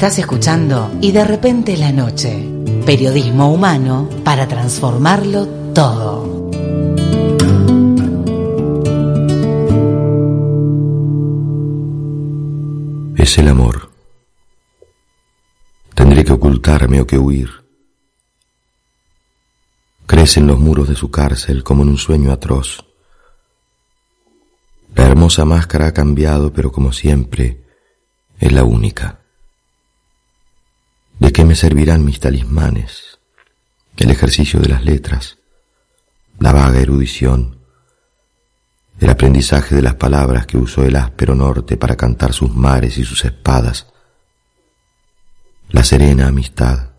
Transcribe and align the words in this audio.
Estás 0.00 0.18
escuchando 0.18 0.90
y 1.02 1.12
de 1.12 1.22
repente 1.24 1.76
la 1.76 1.92
noche. 1.92 2.42
Periodismo 2.86 3.52
humano 3.52 4.08
para 4.24 4.48
transformarlo 4.48 5.46
todo. 5.74 6.48
Es 13.14 13.36
el 13.36 13.48
amor. 13.48 13.90
Tendré 15.94 16.24
que 16.24 16.32
ocultarme 16.32 17.02
o 17.02 17.06
que 17.06 17.18
huir. 17.18 17.50
Crece 20.06 20.40
en 20.40 20.46
los 20.46 20.58
muros 20.58 20.88
de 20.88 20.94
su 20.94 21.10
cárcel 21.10 21.62
como 21.62 21.82
en 21.82 21.90
un 21.90 21.98
sueño 21.98 22.32
atroz. 22.32 22.86
La 24.94 25.04
hermosa 25.04 25.44
máscara 25.44 25.88
ha 25.88 25.92
cambiado, 25.92 26.54
pero 26.54 26.72
como 26.72 26.90
siempre, 26.90 27.66
es 28.38 28.50
la 28.50 28.64
única. 28.64 29.19
¿De 31.20 31.32
qué 31.34 31.44
me 31.44 31.54
servirán 31.54 32.02
mis 32.02 32.18
talismanes? 32.18 33.18
El 33.98 34.10
ejercicio 34.10 34.58
de 34.58 34.70
las 34.70 34.86
letras, 34.86 35.36
la 36.38 36.50
vaga 36.50 36.80
erudición, 36.80 37.58
el 38.98 39.10
aprendizaje 39.10 39.74
de 39.74 39.82
las 39.82 39.96
palabras 39.96 40.46
que 40.46 40.56
usó 40.56 40.82
el 40.82 40.96
áspero 40.96 41.34
norte 41.34 41.76
para 41.76 41.94
cantar 41.94 42.32
sus 42.32 42.54
mares 42.54 42.96
y 42.96 43.04
sus 43.04 43.22
espadas, 43.26 43.88
la 45.68 45.84
serena 45.84 46.28
amistad, 46.28 46.92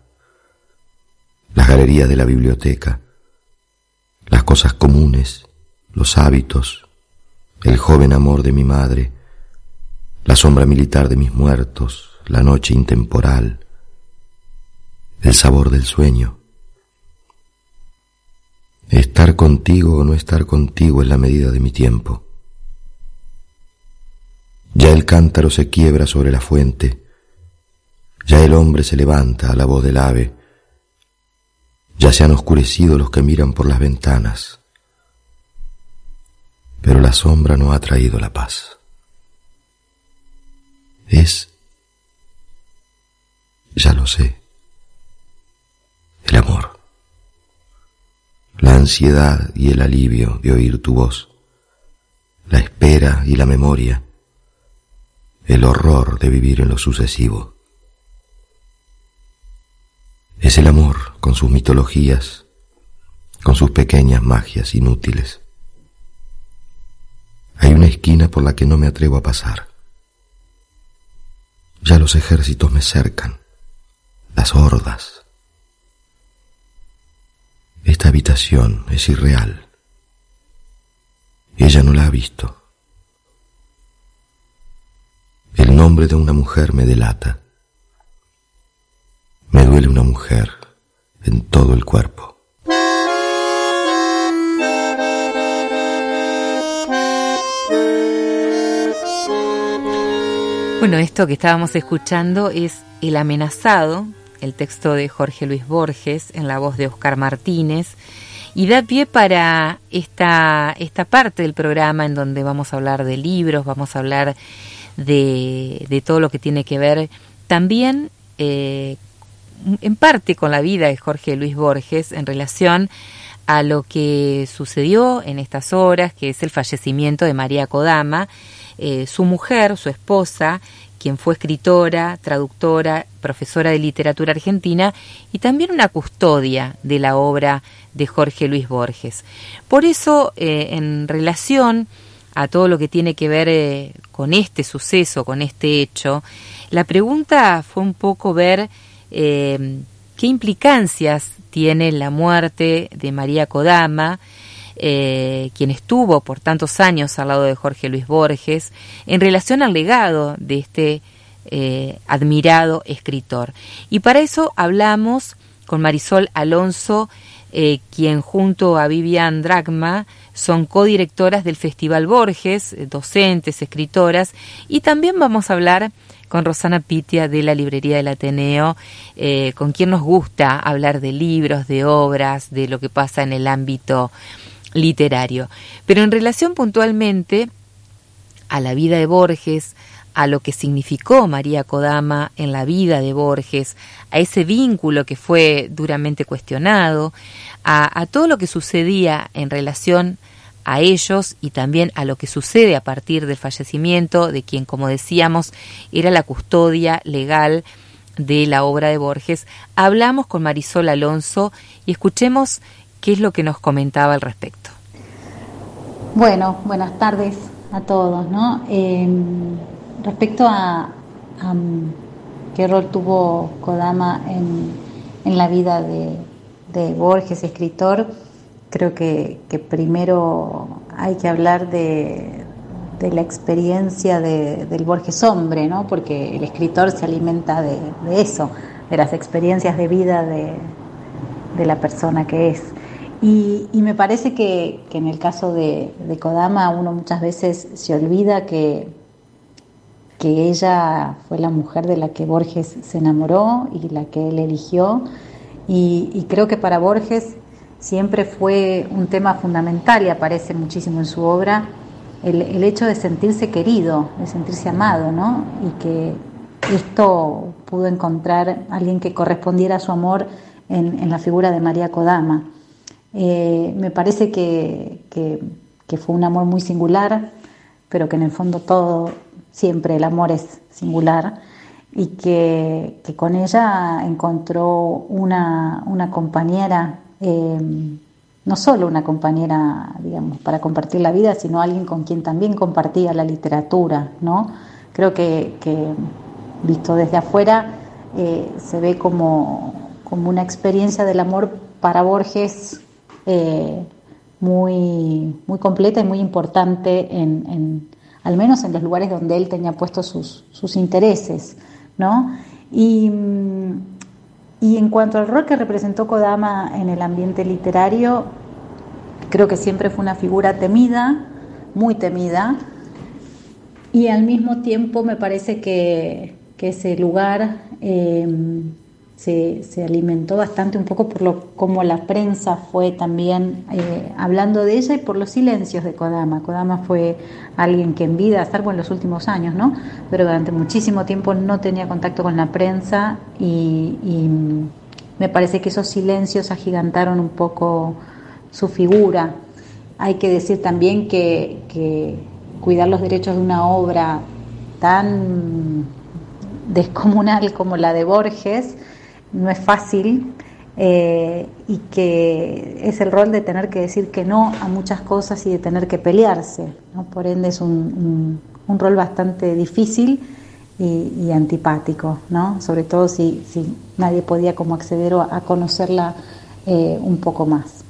las 1.54 1.66
galerías 1.66 2.08
de 2.08 2.14
la 2.14 2.24
biblioteca, 2.24 3.00
las 4.26 4.44
cosas 4.44 4.72
comunes, 4.74 5.48
los 5.94 6.16
hábitos, 6.16 6.86
el 7.64 7.76
joven 7.76 8.12
amor 8.12 8.44
de 8.44 8.52
mi 8.52 8.62
madre, 8.62 9.10
la 10.24 10.36
sombra 10.36 10.64
militar 10.64 11.08
de 11.08 11.16
mis 11.16 11.34
muertos, 11.34 12.20
la 12.26 12.44
noche 12.44 12.72
intemporal, 12.72 13.58
el 15.22 15.34
sabor 15.34 15.70
del 15.70 15.84
sueño. 15.84 16.38
Estar 18.90 19.36
contigo 19.36 19.98
o 19.98 20.04
no 20.04 20.14
estar 20.14 20.44
contigo 20.44 21.00
es 21.00 21.08
la 21.08 21.16
medida 21.16 21.50
de 21.50 21.60
mi 21.60 21.70
tiempo. 21.70 22.26
Ya 24.74 24.90
el 24.90 25.04
cántaro 25.04 25.48
se 25.48 25.70
quiebra 25.70 26.06
sobre 26.06 26.30
la 26.30 26.40
fuente, 26.40 27.02
ya 28.26 28.42
el 28.42 28.52
hombre 28.54 28.82
se 28.82 28.96
levanta 28.96 29.52
a 29.52 29.56
la 29.56 29.64
voz 29.64 29.84
del 29.84 29.96
ave, 29.96 30.34
ya 31.98 32.12
se 32.12 32.24
han 32.24 32.32
oscurecido 32.32 32.98
los 32.98 33.10
que 33.10 33.22
miran 33.22 33.52
por 33.52 33.66
las 33.66 33.78
ventanas, 33.78 34.60
pero 36.80 37.00
la 37.00 37.12
sombra 37.12 37.56
no 37.56 37.72
ha 37.72 37.80
traído 37.80 38.18
la 38.18 38.32
paz. 38.32 38.78
Es, 41.06 41.50
ya 43.74 43.92
lo 43.92 44.06
sé, 44.06 44.41
el 46.24 46.36
amor, 46.36 46.78
la 48.58 48.74
ansiedad 48.74 49.50
y 49.54 49.70
el 49.70 49.82
alivio 49.82 50.38
de 50.42 50.52
oír 50.52 50.80
tu 50.80 50.94
voz, 50.94 51.28
la 52.48 52.58
espera 52.58 53.22
y 53.26 53.36
la 53.36 53.46
memoria, 53.46 54.02
el 55.46 55.64
horror 55.64 56.18
de 56.18 56.28
vivir 56.28 56.60
en 56.60 56.68
lo 56.68 56.78
sucesivo. 56.78 57.54
Es 60.40 60.58
el 60.58 60.66
amor 60.66 61.18
con 61.20 61.34
sus 61.34 61.50
mitologías, 61.50 62.46
con 63.42 63.54
sus 63.54 63.70
pequeñas 63.70 64.22
magias 64.22 64.74
inútiles. 64.74 65.40
Hay 67.56 67.72
una 67.72 67.86
esquina 67.86 68.28
por 68.28 68.42
la 68.42 68.54
que 68.54 68.66
no 68.66 68.76
me 68.76 68.86
atrevo 68.86 69.16
a 69.16 69.22
pasar. 69.22 69.68
Ya 71.80 71.98
los 71.98 72.14
ejércitos 72.14 72.70
me 72.70 72.82
cercan, 72.82 73.40
las 74.34 74.54
hordas, 74.54 75.21
esta 77.84 78.08
habitación 78.08 78.84
es 78.90 79.08
irreal. 79.08 79.66
Ella 81.56 81.82
no 81.82 81.92
la 81.92 82.06
ha 82.06 82.10
visto. 82.10 82.56
El 85.56 85.76
nombre 85.76 86.06
de 86.06 86.14
una 86.14 86.32
mujer 86.32 86.72
me 86.72 86.86
delata. 86.86 87.38
Me 89.50 89.66
duele 89.66 89.88
una 89.88 90.02
mujer 90.02 90.50
en 91.24 91.42
todo 91.42 91.74
el 91.74 91.84
cuerpo. 91.84 92.38
Bueno, 100.80 100.96
esto 100.96 101.26
que 101.26 101.34
estábamos 101.34 101.76
escuchando 101.76 102.50
es 102.50 102.82
El 103.00 103.16
amenazado 103.16 104.06
el 104.42 104.54
texto 104.54 104.92
de 104.92 105.08
Jorge 105.08 105.46
Luis 105.46 105.66
Borges 105.66 106.30
en 106.34 106.46
la 106.46 106.58
voz 106.58 106.76
de 106.76 106.88
Oscar 106.88 107.16
Martínez 107.16 107.94
y 108.54 108.66
da 108.66 108.82
pie 108.82 109.06
para 109.06 109.78
esta, 109.90 110.74
esta 110.78 111.06
parte 111.06 111.42
del 111.42 111.54
programa 111.54 112.04
en 112.04 112.14
donde 112.14 112.42
vamos 112.42 112.72
a 112.72 112.76
hablar 112.76 113.04
de 113.04 113.16
libros, 113.16 113.64
vamos 113.64 113.96
a 113.96 114.00
hablar 114.00 114.36
de, 114.98 115.86
de 115.88 116.00
todo 116.02 116.20
lo 116.20 116.28
que 116.28 116.38
tiene 116.38 116.64
que 116.64 116.78
ver 116.78 117.08
también 117.46 118.10
eh, 118.38 118.96
en 119.80 119.96
parte 119.96 120.34
con 120.34 120.50
la 120.50 120.60
vida 120.60 120.88
de 120.88 120.96
Jorge 120.96 121.36
Luis 121.36 121.54
Borges 121.54 122.12
en 122.12 122.26
relación 122.26 122.90
a 123.46 123.62
lo 123.62 123.82
que 123.82 124.48
sucedió 124.52 125.22
en 125.22 125.38
estas 125.38 125.72
horas, 125.72 126.12
que 126.12 126.30
es 126.30 126.42
el 126.42 126.50
fallecimiento 126.50 127.24
de 127.24 127.34
María 127.34 127.66
Kodama, 127.66 128.28
eh, 128.78 129.06
su 129.06 129.24
mujer, 129.24 129.76
su 129.76 129.88
esposa, 129.88 130.60
quien 131.02 131.18
fue 131.18 131.34
escritora, 131.34 132.16
traductora, 132.22 133.06
profesora 133.20 133.70
de 133.70 133.80
literatura 133.80 134.30
argentina 134.30 134.94
y 135.32 135.40
también 135.40 135.72
una 135.72 135.88
custodia 135.88 136.76
de 136.84 137.00
la 137.00 137.16
obra 137.16 137.64
de 137.92 138.06
Jorge 138.06 138.46
Luis 138.46 138.68
Borges. 138.68 139.24
Por 139.66 139.84
eso, 139.84 140.32
eh, 140.36 140.68
en 140.70 141.08
relación 141.08 141.88
a 142.36 142.46
todo 142.46 142.68
lo 142.68 142.78
que 142.78 142.86
tiene 142.86 143.14
que 143.14 143.28
ver 143.28 143.48
eh, 143.48 143.94
con 144.12 144.32
este 144.32 144.62
suceso, 144.62 145.24
con 145.24 145.42
este 145.42 145.82
hecho, 145.82 146.22
la 146.70 146.84
pregunta 146.84 147.64
fue 147.64 147.82
un 147.82 147.94
poco 147.94 148.32
ver 148.32 148.70
eh, 149.10 149.80
qué 150.16 150.26
implicancias 150.28 151.32
tiene 151.50 151.90
la 151.90 152.10
muerte 152.10 152.88
de 152.94 153.10
María 153.10 153.46
Kodama, 153.46 154.20
quien 154.82 155.70
estuvo 155.70 156.20
por 156.22 156.40
tantos 156.40 156.80
años 156.80 157.18
al 157.20 157.28
lado 157.28 157.44
de 157.44 157.54
Jorge 157.54 157.88
Luis 157.88 158.08
Borges, 158.08 158.72
en 159.06 159.20
relación 159.20 159.62
al 159.62 159.72
legado 159.72 160.34
de 160.38 160.58
este 160.58 161.02
eh, 161.46 161.98
admirado 162.06 162.84
escritor. 162.86 163.52
Y 163.90 163.98
para 163.98 164.20
eso 164.20 164.52
hablamos 164.54 165.34
con 165.66 165.80
Marisol 165.80 166.30
Alonso, 166.34 167.10
eh, 167.50 167.80
quien 167.94 168.20
junto 168.20 168.78
a 168.78 168.86
Vivian 168.86 169.42
Dragma 169.42 170.06
son 170.34 170.66
codirectoras 170.66 171.42
del 171.42 171.56
Festival 171.56 172.06
Borges, 172.06 172.72
eh, 172.74 172.86
docentes, 172.86 173.60
escritoras, 173.60 174.34
y 174.68 174.82
también 174.82 175.18
vamos 175.18 175.50
a 175.50 175.54
hablar 175.54 175.90
con 176.28 176.44
Rosana 176.44 176.78
Pitia 176.78 177.26
de 177.26 177.42
la 177.42 177.56
Librería 177.56 177.96
del 177.96 178.08
Ateneo, 178.08 178.76
con 179.54 179.72
quien 179.72 179.90
nos 179.90 180.00
gusta 180.00 180.58
hablar 180.58 181.00
de 181.02 181.12
libros, 181.12 181.66
de 181.66 181.84
obras, 181.84 182.50
de 182.50 182.68
lo 182.68 182.78
que 182.78 182.88
pasa 182.88 183.22
en 183.22 183.34
el 183.34 183.46
ámbito 183.46 184.10
literario. 184.74 185.48
Pero 185.86 186.02
en 186.02 186.10
relación 186.10 186.54
puntualmente 186.54 187.48
a 188.48 188.60
la 188.60 188.74
vida 188.74 188.98
de 188.98 189.06
Borges, 189.06 189.74
a 190.14 190.26
lo 190.26 190.40
que 190.40 190.52
significó 190.52 191.26
María 191.26 191.64
Kodama 191.64 192.32
en 192.36 192.52
la 192.52 192.64
vida 192.64 193.00
de 193.00 193.12
Borges, 193.12 193.76
a 194.10 194.18
ese 194.18 194.44
vínculo 194.44 195.06
que 195.06 195.16
fue 195.16 195.68
duramente 195.70 196.24
cuestionado, 196.24 197.12
a, 197.64 198.06
todo 198.06 198.26
lo 198.26 198.38
que 198.38 198.46
sucedía 198.46 199.30
en 199.34 199.48
relación 199.48 200.18
a 200.64 200.80
ellos 200.80 201.36
y 201.40 201.50
también 201.50 201.92
a 201.94 202.04
lo 202.04 202.16
que 202.16 202.26
sucede 202.26 202.76
a 202.76 202.82
partir 202.82 203.26
del 203.26 203.36
fallecimiento 203.36 204.30
de 204.30 204.42
quien, 204.42 204.64
como 204.64 204.88
decíamos, 204.88 205.52
era 205.90 206.10
la 206.10 206.22
custodia 206.22 207.00
legal 207.04 207.64
de 208.16 208.46
la 208.46 208.64
obra 208.64 208.88
de 208.88 208.98
Borges, 208.98 209.46
hablamos 209.74 210.26
con 210.26 210.42
Marisol 210.42 210.90
Alonso 210.90 211.52
y 211.86 211.92
escuchemos 211.92 212.60
qué 213.02 213.12
es 213.12 213.20
lo 213.20 213.32
que 213.32 213.42
nos 213.42 213.58
comentaba 213.58 214.14
al 214.14 214.22
respecto. 214.22 214.70
Bueno, 216.14 216.56
buenas 216.64 216.98
tardes 216.98 217.36
a 217.72 217.80
todos, 217.80 218.28
¿no? 218.30 218.62
Em, 218.68 219.56
respecto 220.02 220.46
a, 220.46 220.88
qué 222.54 222.68
rol 222.68 222.86
tuvo 222.86 223.50
Kodama 223.60 224.20
en, 224.28 225.36
la 225.36 225.48
vida 225.48 225.82
de, 225.82 226.94
Borges, 226.94 227.42
escritor, 227.42 228.06
creo 228.70 228.94
que, 228.94 229.40
primero 229.68 230.68
hay 230.96 231.16
que 231.16 231.28
hablar 231.28 231.70
de, 231.70 232.44
la 233.00 233.20
experiencia 233.20 234.20
del 234.20 234.84
Borges 234.84 235.24
hombre, 235.24 235.66
¿no? 235.66 235.88
porque 235.88 236.36
el 236.36 236.44
escritor 236.44 236.92
se 236.92 237.04
alimenta 237.04 237.60
de, 237.60 237.78
eso, 238.10 238.50
de 238.90 238.96
las 238.96 239.12
experiencias 239.12 239.76
de 239.76 239.88
vida 239.88 240.22
de, 240.22 240.54
la 241.64 241.76
persona 241.76 242.26
que 242.26 242.50
es. 242.50 242.62
Y, 243.22 243.68
me 243.72 243.94
parece 243.94 244.34
que, 244.34 244.80
en 244.92 245.06
el 245.06 245.18
caso 245.18 245.52
de, 245.54 245.94
Kodama 246.20 246.70
uno 246.70 246.92
muchas 246.92 247.20
veces 247.20 247.68
se 247.74 247.94
olvida 247.94 248.46
que 248.46 248.88
que 250.22 250.48
ella 250.48 251.16
fue 251.28 251.40
la 251.40 251.50
mujer 251.50 251.84
de 251.84 251.96
la 251.96 252.10
que 252.10 252.24
Borges 252.26 252.76
se 252.80 252.98
enamoró 252.98 253.66
y 253.72 253.88
la 253.88 254.04
que 254.04 254.28
él 254.28 254.38
eligió. 254.38 255.02
Y, 255.66 256.26
creo 256.28 256.46
que 256.46 256.56
para 256.56 256.78
Borges 256.78 257.34
siempre 257.80 258.24
fue 258.24 258.86
un 258.92 259.08
tema 259.08 259.34
fundamental 259.34 260.04
y 260.04 260.10
aparece 260.10 260.54
muchísimo 260.54 261.00
en 261.00 261.06
su 261.06 261.22
obra 261.22 261.64
el, 262.22 262.62
hecho 262.62 262.86
de 262.86 262.94
sentirse 262.94 263.50
querido, 263.50 264.10
de 264.20 264.28
sentirse 264.28 264.68
amado, 264.68 265.10
¿no? 265.10 265.42
Y 265.66 265.82
que 265.82 266.12
esto 266.72 267.54
pudo 267.64 267.86
encontrar 267.86 268.62
alguien 268.70 269.00
que 269.00 269.12
correspondiera 269.14 269.76
a 269.76 269.80
su 269.80 269.90
amor 269.90 270.28
en, 270.68 271.10
la 271.10 271.18
figura 271.18 271.50
de 271.50 271.60
María 271.60 271.90
Kodama. 271.90 272.44
Eh, 273.14 273.74
me 273.76 273.90
parece 273.90 274.30
que, 274.30 275.04
que 275.86 275.96
fue 275.96 276.14
un 276.14 276.24
amor 276.24 276.44
muy 276.44 276.60
singular, 276.60 277.30
pero 277.88 278.08
que 278.08 278.16
en 278.16 278.22
el 278.22 278.30
fondo 278.30 278.60
todo 278.60 279.10
siempre 279.50 279.96
el 279.96 280.04
amor 280.04 280.32
es 280.32 280.60
singular 280.70 281.40
y 281.92 282.06
que, 282.06 283.02
con 283.16 283.34
ella 283.34 284.00
encontró 284.04 285.04
una, 285.08 286.08
compañera, 286.10 287.00
em, 287.20 287.98
no 288.44 288.56
solo 288.56 288.86
una 288.86 289.04
compañera, 289.04 289.94
digamos, 290.00 290.38
para 290.38 290.60
compartir 290.60 291.00
la 291.00 291.12
vida, 291.12 291.34
sino 291.34 291.60
alguien 291.60 291.84
con 291.84 292.04
quien 292.04 292.22
también 292.22 292.54
compartía 292.54 293.12
la 293.12 293.24
literatura, 293.24 294.12
¿no? 294.20 294.48
Creo 294.92 295.14
que, 295.14 295.54
visto 296.64 296.94
desde 296.94 297.16
afuera 297.16 297.74
eh, 298.16 298.50
se 298.58 298.80
ve 298.80 298.98
como, 298.98 299.74
una 300.10 300.42
experiencia 300.42 301.04
del 301.06 301.20
amor 301.20 301.58
para 301.80 302.02
Borges 302.02 302.81
eh, 303.26 303.84
muy, 304.40 305.36
muy 305.46 305.58
completa 305.58 306.00
y 306.00 306.04
muy 306.04 306.18
importante 306.18 307.08
en 307.10 307.88
al 308.24 308.36
menos 308.36 308.64
en 308.64 308.72
los 308.72 308.82
lugares 308.82 309.10
donde 309.10 309.36
él 309.36 309.48
tenía 309.48 309.72
puestos 309.72 310.06
sus, 310.06 310.76
intereses, 310.76 311.56
¿no? 311.98 312.36
Y, 312.70 313.10
y, 314.60 314.76
en 314.76 314.88
cuanto 314.88 315.18
al 315.18 315.26
rol 315.26 315.44
que 315.44 315.56
representó 315.56 316.06
Kodama 316.06 316.72
en 316.74 316.88
el 316.88 317.02
ambiente 317.02 317.44
literario, 317.44 318.26
creo 319.28 319.48
que 319.48 319.56
siempre 319.56 319.90
fue 319.90 320.02
una 320.02 320.14
figura 320.14 320.58
temida, 320.58 321.26
muy 321.74 321.94
temida, 321.96 322.58
y 323.92 324.06
al 324.06 324.22
mismo 324.22 324.62
tiempo 324.62 325.02
me 325.02 325.16
parece 325.16 325.60
que, 325.60 326.40
ese 326.62 326.96
lugar 326.96 327.56
eh, 327.80 328.24
se, 329.24 329.84
alimentó 329.84 330.36
bastante 330.36 330.78
un 330.78 330.84
poco 330.84 331.08
por 331.08 331.22
lo 331.22 331.40
como 331.54 331.84
la 331.84 332.06
prensa 332.06 332.56
fue 332.56 332.90
también 332.90 333.64
eh, 333.70 334.12
hablando 334.16 334.64
de 334.64 334.76
ella 334.76 334.96
y 334.96 334.98
por 334.98 335.16
los 335.16 335.30
silencios 335.30 335.84
de 335.84 335.94
Kodama. 335.94 336.42
Kodama 336.42 336.78
fue 336.78 337.16
alguien 337.56 337.94
que 337.94 338.04
en 338.04 338.16
vida, 338.16 338.44
salvo 338.46 338.72
en 338.72 338.78
los 338.78 338.90
últimos 338.90 339.28
años, 339.28 339.54
¿no? 339.54 339.74
Pero 340.10 340.24
durante 340.24 340.50
muchísimo 340.50 341.04
tiempo 341.04 341.34
no 341.34 341.60
tenía 341.60 341.86
contacto 341.86 342.24
con 342.24 342.36
la 342.36 342.50
prensa 342.50 343.18
y, 343.38 344.28
me 345.18 345.28
parece 345.28 345.60
que 345.60 345.68
esos 345.68 345.86
silencios 345.86 346.50
agigantaron 346.50 347.20
un 347.20 347.28
poco 347.28 347.94
su 348.50 348.66
figura. 348.66 349.36
Hay 349.96 350.14
que 350.14 350.28
decir 350.28 350.60
también 350.60 351.06
que, 351.06 351.62
que 351.68 352.16
cuidar 352.60 352.88
los 352.88 353.00
derechos 353.00 353.36
de 353.36 353.40
una 353.40 353.64
obra 353.68 354.18
tan 354.80 355.86
descomunal 356.66 357.52
como 357.52 357.76
la 357.76 357.92
de 357.92 358.02
Borges, 358.02 358.76
no 359.32 359.50
es 359.50 359.58
fácil 359.58 360.34
eh, 360.76 361.46
y 361.68 361.76
que 361.90 362.80
es 362.82 363.00
el 363.02 363.12
rol 363.12 363.30
de 363.30 363.42
tener 363.42 363.68
que 363.68 363.80
decir 363.80 364.10
que 364.10 364.24
no 364.24 364.54
a 364.60 364.68
muchas 364.68 365.02
cosas 365.02 365.44
y 365.46 365.50
de 365.50 365.58
tener 365.58 365.86
que 365.86 365.98
pelearse. 365.98 366.66
Por 367.12 367.26
ende 367.26 367.48
es 367.48 367.60
un, 367.60 368.40
rol 368.66 368.96
bastante 368.96 369.54
difícil 369.54 370.18
y, 370.78 371.30
antipático, 371.30 372.20
¿no? 372.30 372.60
sobre 372.62 372.84
todo 372.84 373.06
si, 373.06 373.44
si, 373.48 373.76
nadie 373.98 374.22
podía 374.22 374.54
como 374.54 374.74
acceder 374.74 375.12
a, 375.12 375.40
conocerla 375.42 376.14
eh, 376.66 376.98
un 377.00 377.18
poco 377.18 377.44
más. 377.44 377.84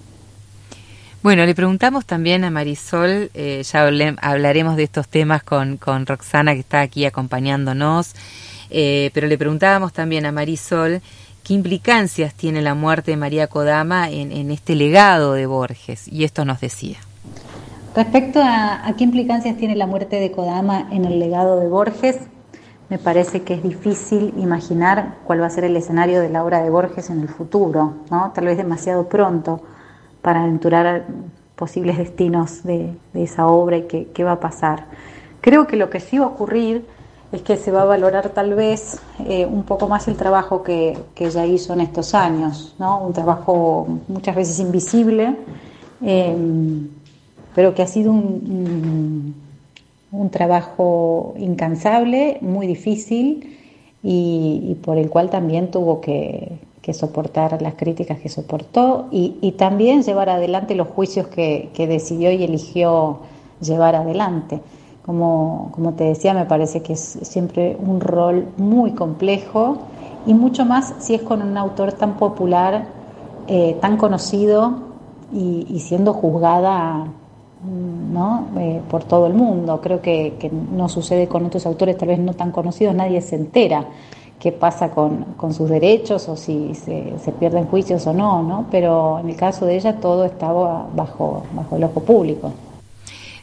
Bueno, 1.23 1.47
le 1.47 1.55
preguntamos 1.55 2.05
también 2.05 2.43
a 2.43 2.51
Marisol, 2.51 3.31
eh, 3.33 3.63
ya 3.63 3.89
hablaremos 4.21 4.77
de 4.77 4.83
estos 4.83 5.07
temas 5.07 5.45
con, 5.45 5.77
con 5.77 6.05
Roxana 6.05 6.53
que 6.55 6.61
está 6.61 6.81
aquí 6.81 7.05
acompañándonos, 7.05 8.13
pero 8.69 9.27
le 9.27 9.39
preguntábamos 9.39 9.93
también 9.93 10.27
a 10.27 10.33
Marisol 10.33 11.01
qué 11.43 11.55
implicancias 11.55 12.35
tiene 12.35 12.63
la 12.63 12.75
muerte 12.75 13.13
de 13.13 13.17
María 13.17 13.47
Kodama 13.47 14.11
en, 14.11 14.51
este 14.51 14.75
legado 14.75 15.35
de 15.35 15.47
Borges. 15.47 16.09
Y 16.09 16.25
esto 16.25 16.45
nos 16.45 16.61
decía. 16.61 16.99
Respecto 17.95 18.41
a, 18.43 18.93
qué 18.97 19.05
implicancias 19.05 19.57
tiene 19.57 19.77
la 19.77 19.87
muerte 19.87 20.17
de 20.17 20.33
Kodama 20.33 20.89
en 20.91 21.05
el 21.05 21.19
legado 21.19 21.61
de 21.61 21.69
Borges, 21.69 22.19
me 22.89 22.99
parece 22.99 23.43
que 23.43 23.55
es 23.55 23.63
difícil 23.63 24.35
imaginar 24.37 25.17
cuál 25.25 25.41
va 25.41 25.47
a 25.47 25.51
ser 25.51 25.65
el 25.65 25.77
escenario 25.77 26.21
de 26.21 26.29
la 26.29 26.45
obra 26.45 26.63
de 26.63 26.71
Borges 26.71 27.11
en 27.11 27.21
el 27.21 27.29
futuro, 27.29 27.95
¿no? 28.11 28.33
Tal 28.35 28.47
vez 28.47 28.57
demasiado 28.57 29.09
pronto 29.09 29.63
para 30.21 30.43
aventurar 30.43 31.07
posibles 31.57 31.97
destinos 31.97 32.63
de, 32.65 32.95
esa 33.15 33.47
obra 33.47 33.79
y 33.79 33.83
qué 33.87 34.25
va 34.25 34.33
a 34.33 34.41
pasar. 34.41 34.87
Creo 35.41 35.67
que 35.67 35.77
lo 35.77 35.91
que 35.91 36.01
sí 36.01 36.19
va 36.19 36.27
a 36.27 36.29
ocurrir 36.29 36.87
es 37.33 37.41
que 37.43 37.57
se 37.57 37.73
va 37.73 37.83
a 37.83 37.85
valorar 37.87 38.29
tal 38.29 38.55
vez 38.55 39.01
eh, 39.27 39.47
un 39.47 39.63
poco 39.63 39.89
más 39.89 40.07
el 40.07 40.17
trabajo 40.17 40.63
que, 40.63 40.97
ella 41.17 41.47
hizo 41.47 41.73
en 41.73 41.81
estos 41.81 42.15
años, 42.15 42.75
¿no? 42.79 42.99
un 42.99 43.13
trabajo 43.13 43.87
muchas 44.09 44.35
veces 44.35 44.59
invisible, 44.59 45.37
eh, 46.05 46.37
pero 47.55 47.75
que 47.75 47.83
ha 47.83 47.87
sido 47.87 48.11
un, 48.11 49.35
un, 50.11 50.31
trabajo 50.31 51.35
incansable, 51.39 52.39
muy 52.41 52.67
difícil 52.67 53.57
y, 54.03 54.77
por 54.83 54.99
el 54.99 55.09
cual 55.09 55.31
también 55.31 55.71
tuvo 55.71 56.01
que, 56.01 56.59
soportar 56.93 57.63
las 57.63 57.75
críticas 57.75 58.19
que 58.19 58.29
soportó 58.29 59.07
y, 59.13 59.55
también 59.57 60.03
llevar 60.03 60.29
adelante 60.29 60.75
los 60.75 60.89
juicios 60.89 61.29
que 61.29 61.87
decidió 61.89 62.33
y 62.33 62.43
eligió 62.43 63.21
llevar 63.61 63.95
adelante. 63.95 64.61
Como, 65.05 65.71
como 65.73 65.95
te 65.95 66.05
decía, 66.05 66.33
me 66.33 66.45
parece 66.45 66.83
que 66.83 66.93
es 66.93 67.19
siempre 67.23 67.77
un 67.85 68.01
rol 68.01 68.47
muy 68.57 68.93
complejo 68.93 69.79
y 70.27 70.35
mucho 70.35 70.65
más 70.65 70.95
si 71.01 71.15
es 71.15 71.23
con 71.23 71.43
un 71.43 71.57
autor 71.57 71.93
tan 71.93 72.15
popular, 72.15 72.87
eh, 73.49 73.77
tan 73.81 73.97
conocido 73.97 74.75
y, 75.33 75.81
siendo 75.81 76.13
juzgada 76.13 77.07
¿no? 77.65 78.47
Eh, 78.59 78.81
por 78.91 79.05
todo 79.05 79.27
el 79.27 79.35
mundo. 79.35 79.81
Creo 79.81 80.01
que, 80.01 80.51
no 80.73 80.89
sucede 80.89 81.27
con 81.27 81.47
otros 81.47 81.67
autores 81.67 81.97
tal 81.97 82.09
vez 82.09 82.19
no 82.19 82.35
tan 82.35 82.53
conocidos, 82.53 82.95
nadie 82.95 83.21
se 83.21 83.37
entera 83.37 83.87
qué 84.39 84.51
pasa 84.51 84.91
con, 84.91 85.25
con 85.37 85.55
sus 85.55 85.69
derechos 85.69 86.29
o 86.29 86.37
si 86.37 86.75
se, 86.75 87.17
se, 87.19 87.31
pierden 87.31 87.67
juicios 87.67 88.05
o 88.09 88.13
no, 88.13 88.43
¿no? 88.43 88.67
pero 88.73 89.21
en 89.21 89.29
el 89.31 89.37
caso 89.37 89.67
de 89.67 89.77
ella 89.77 90.01
todo 90.01 90.25
estaba 90.25 90.89
bajo, 90.97 91.45
bajo 91.55 91.77
el 91.77 91.85
ojo 91.85 92.01
público. 92.01 92.51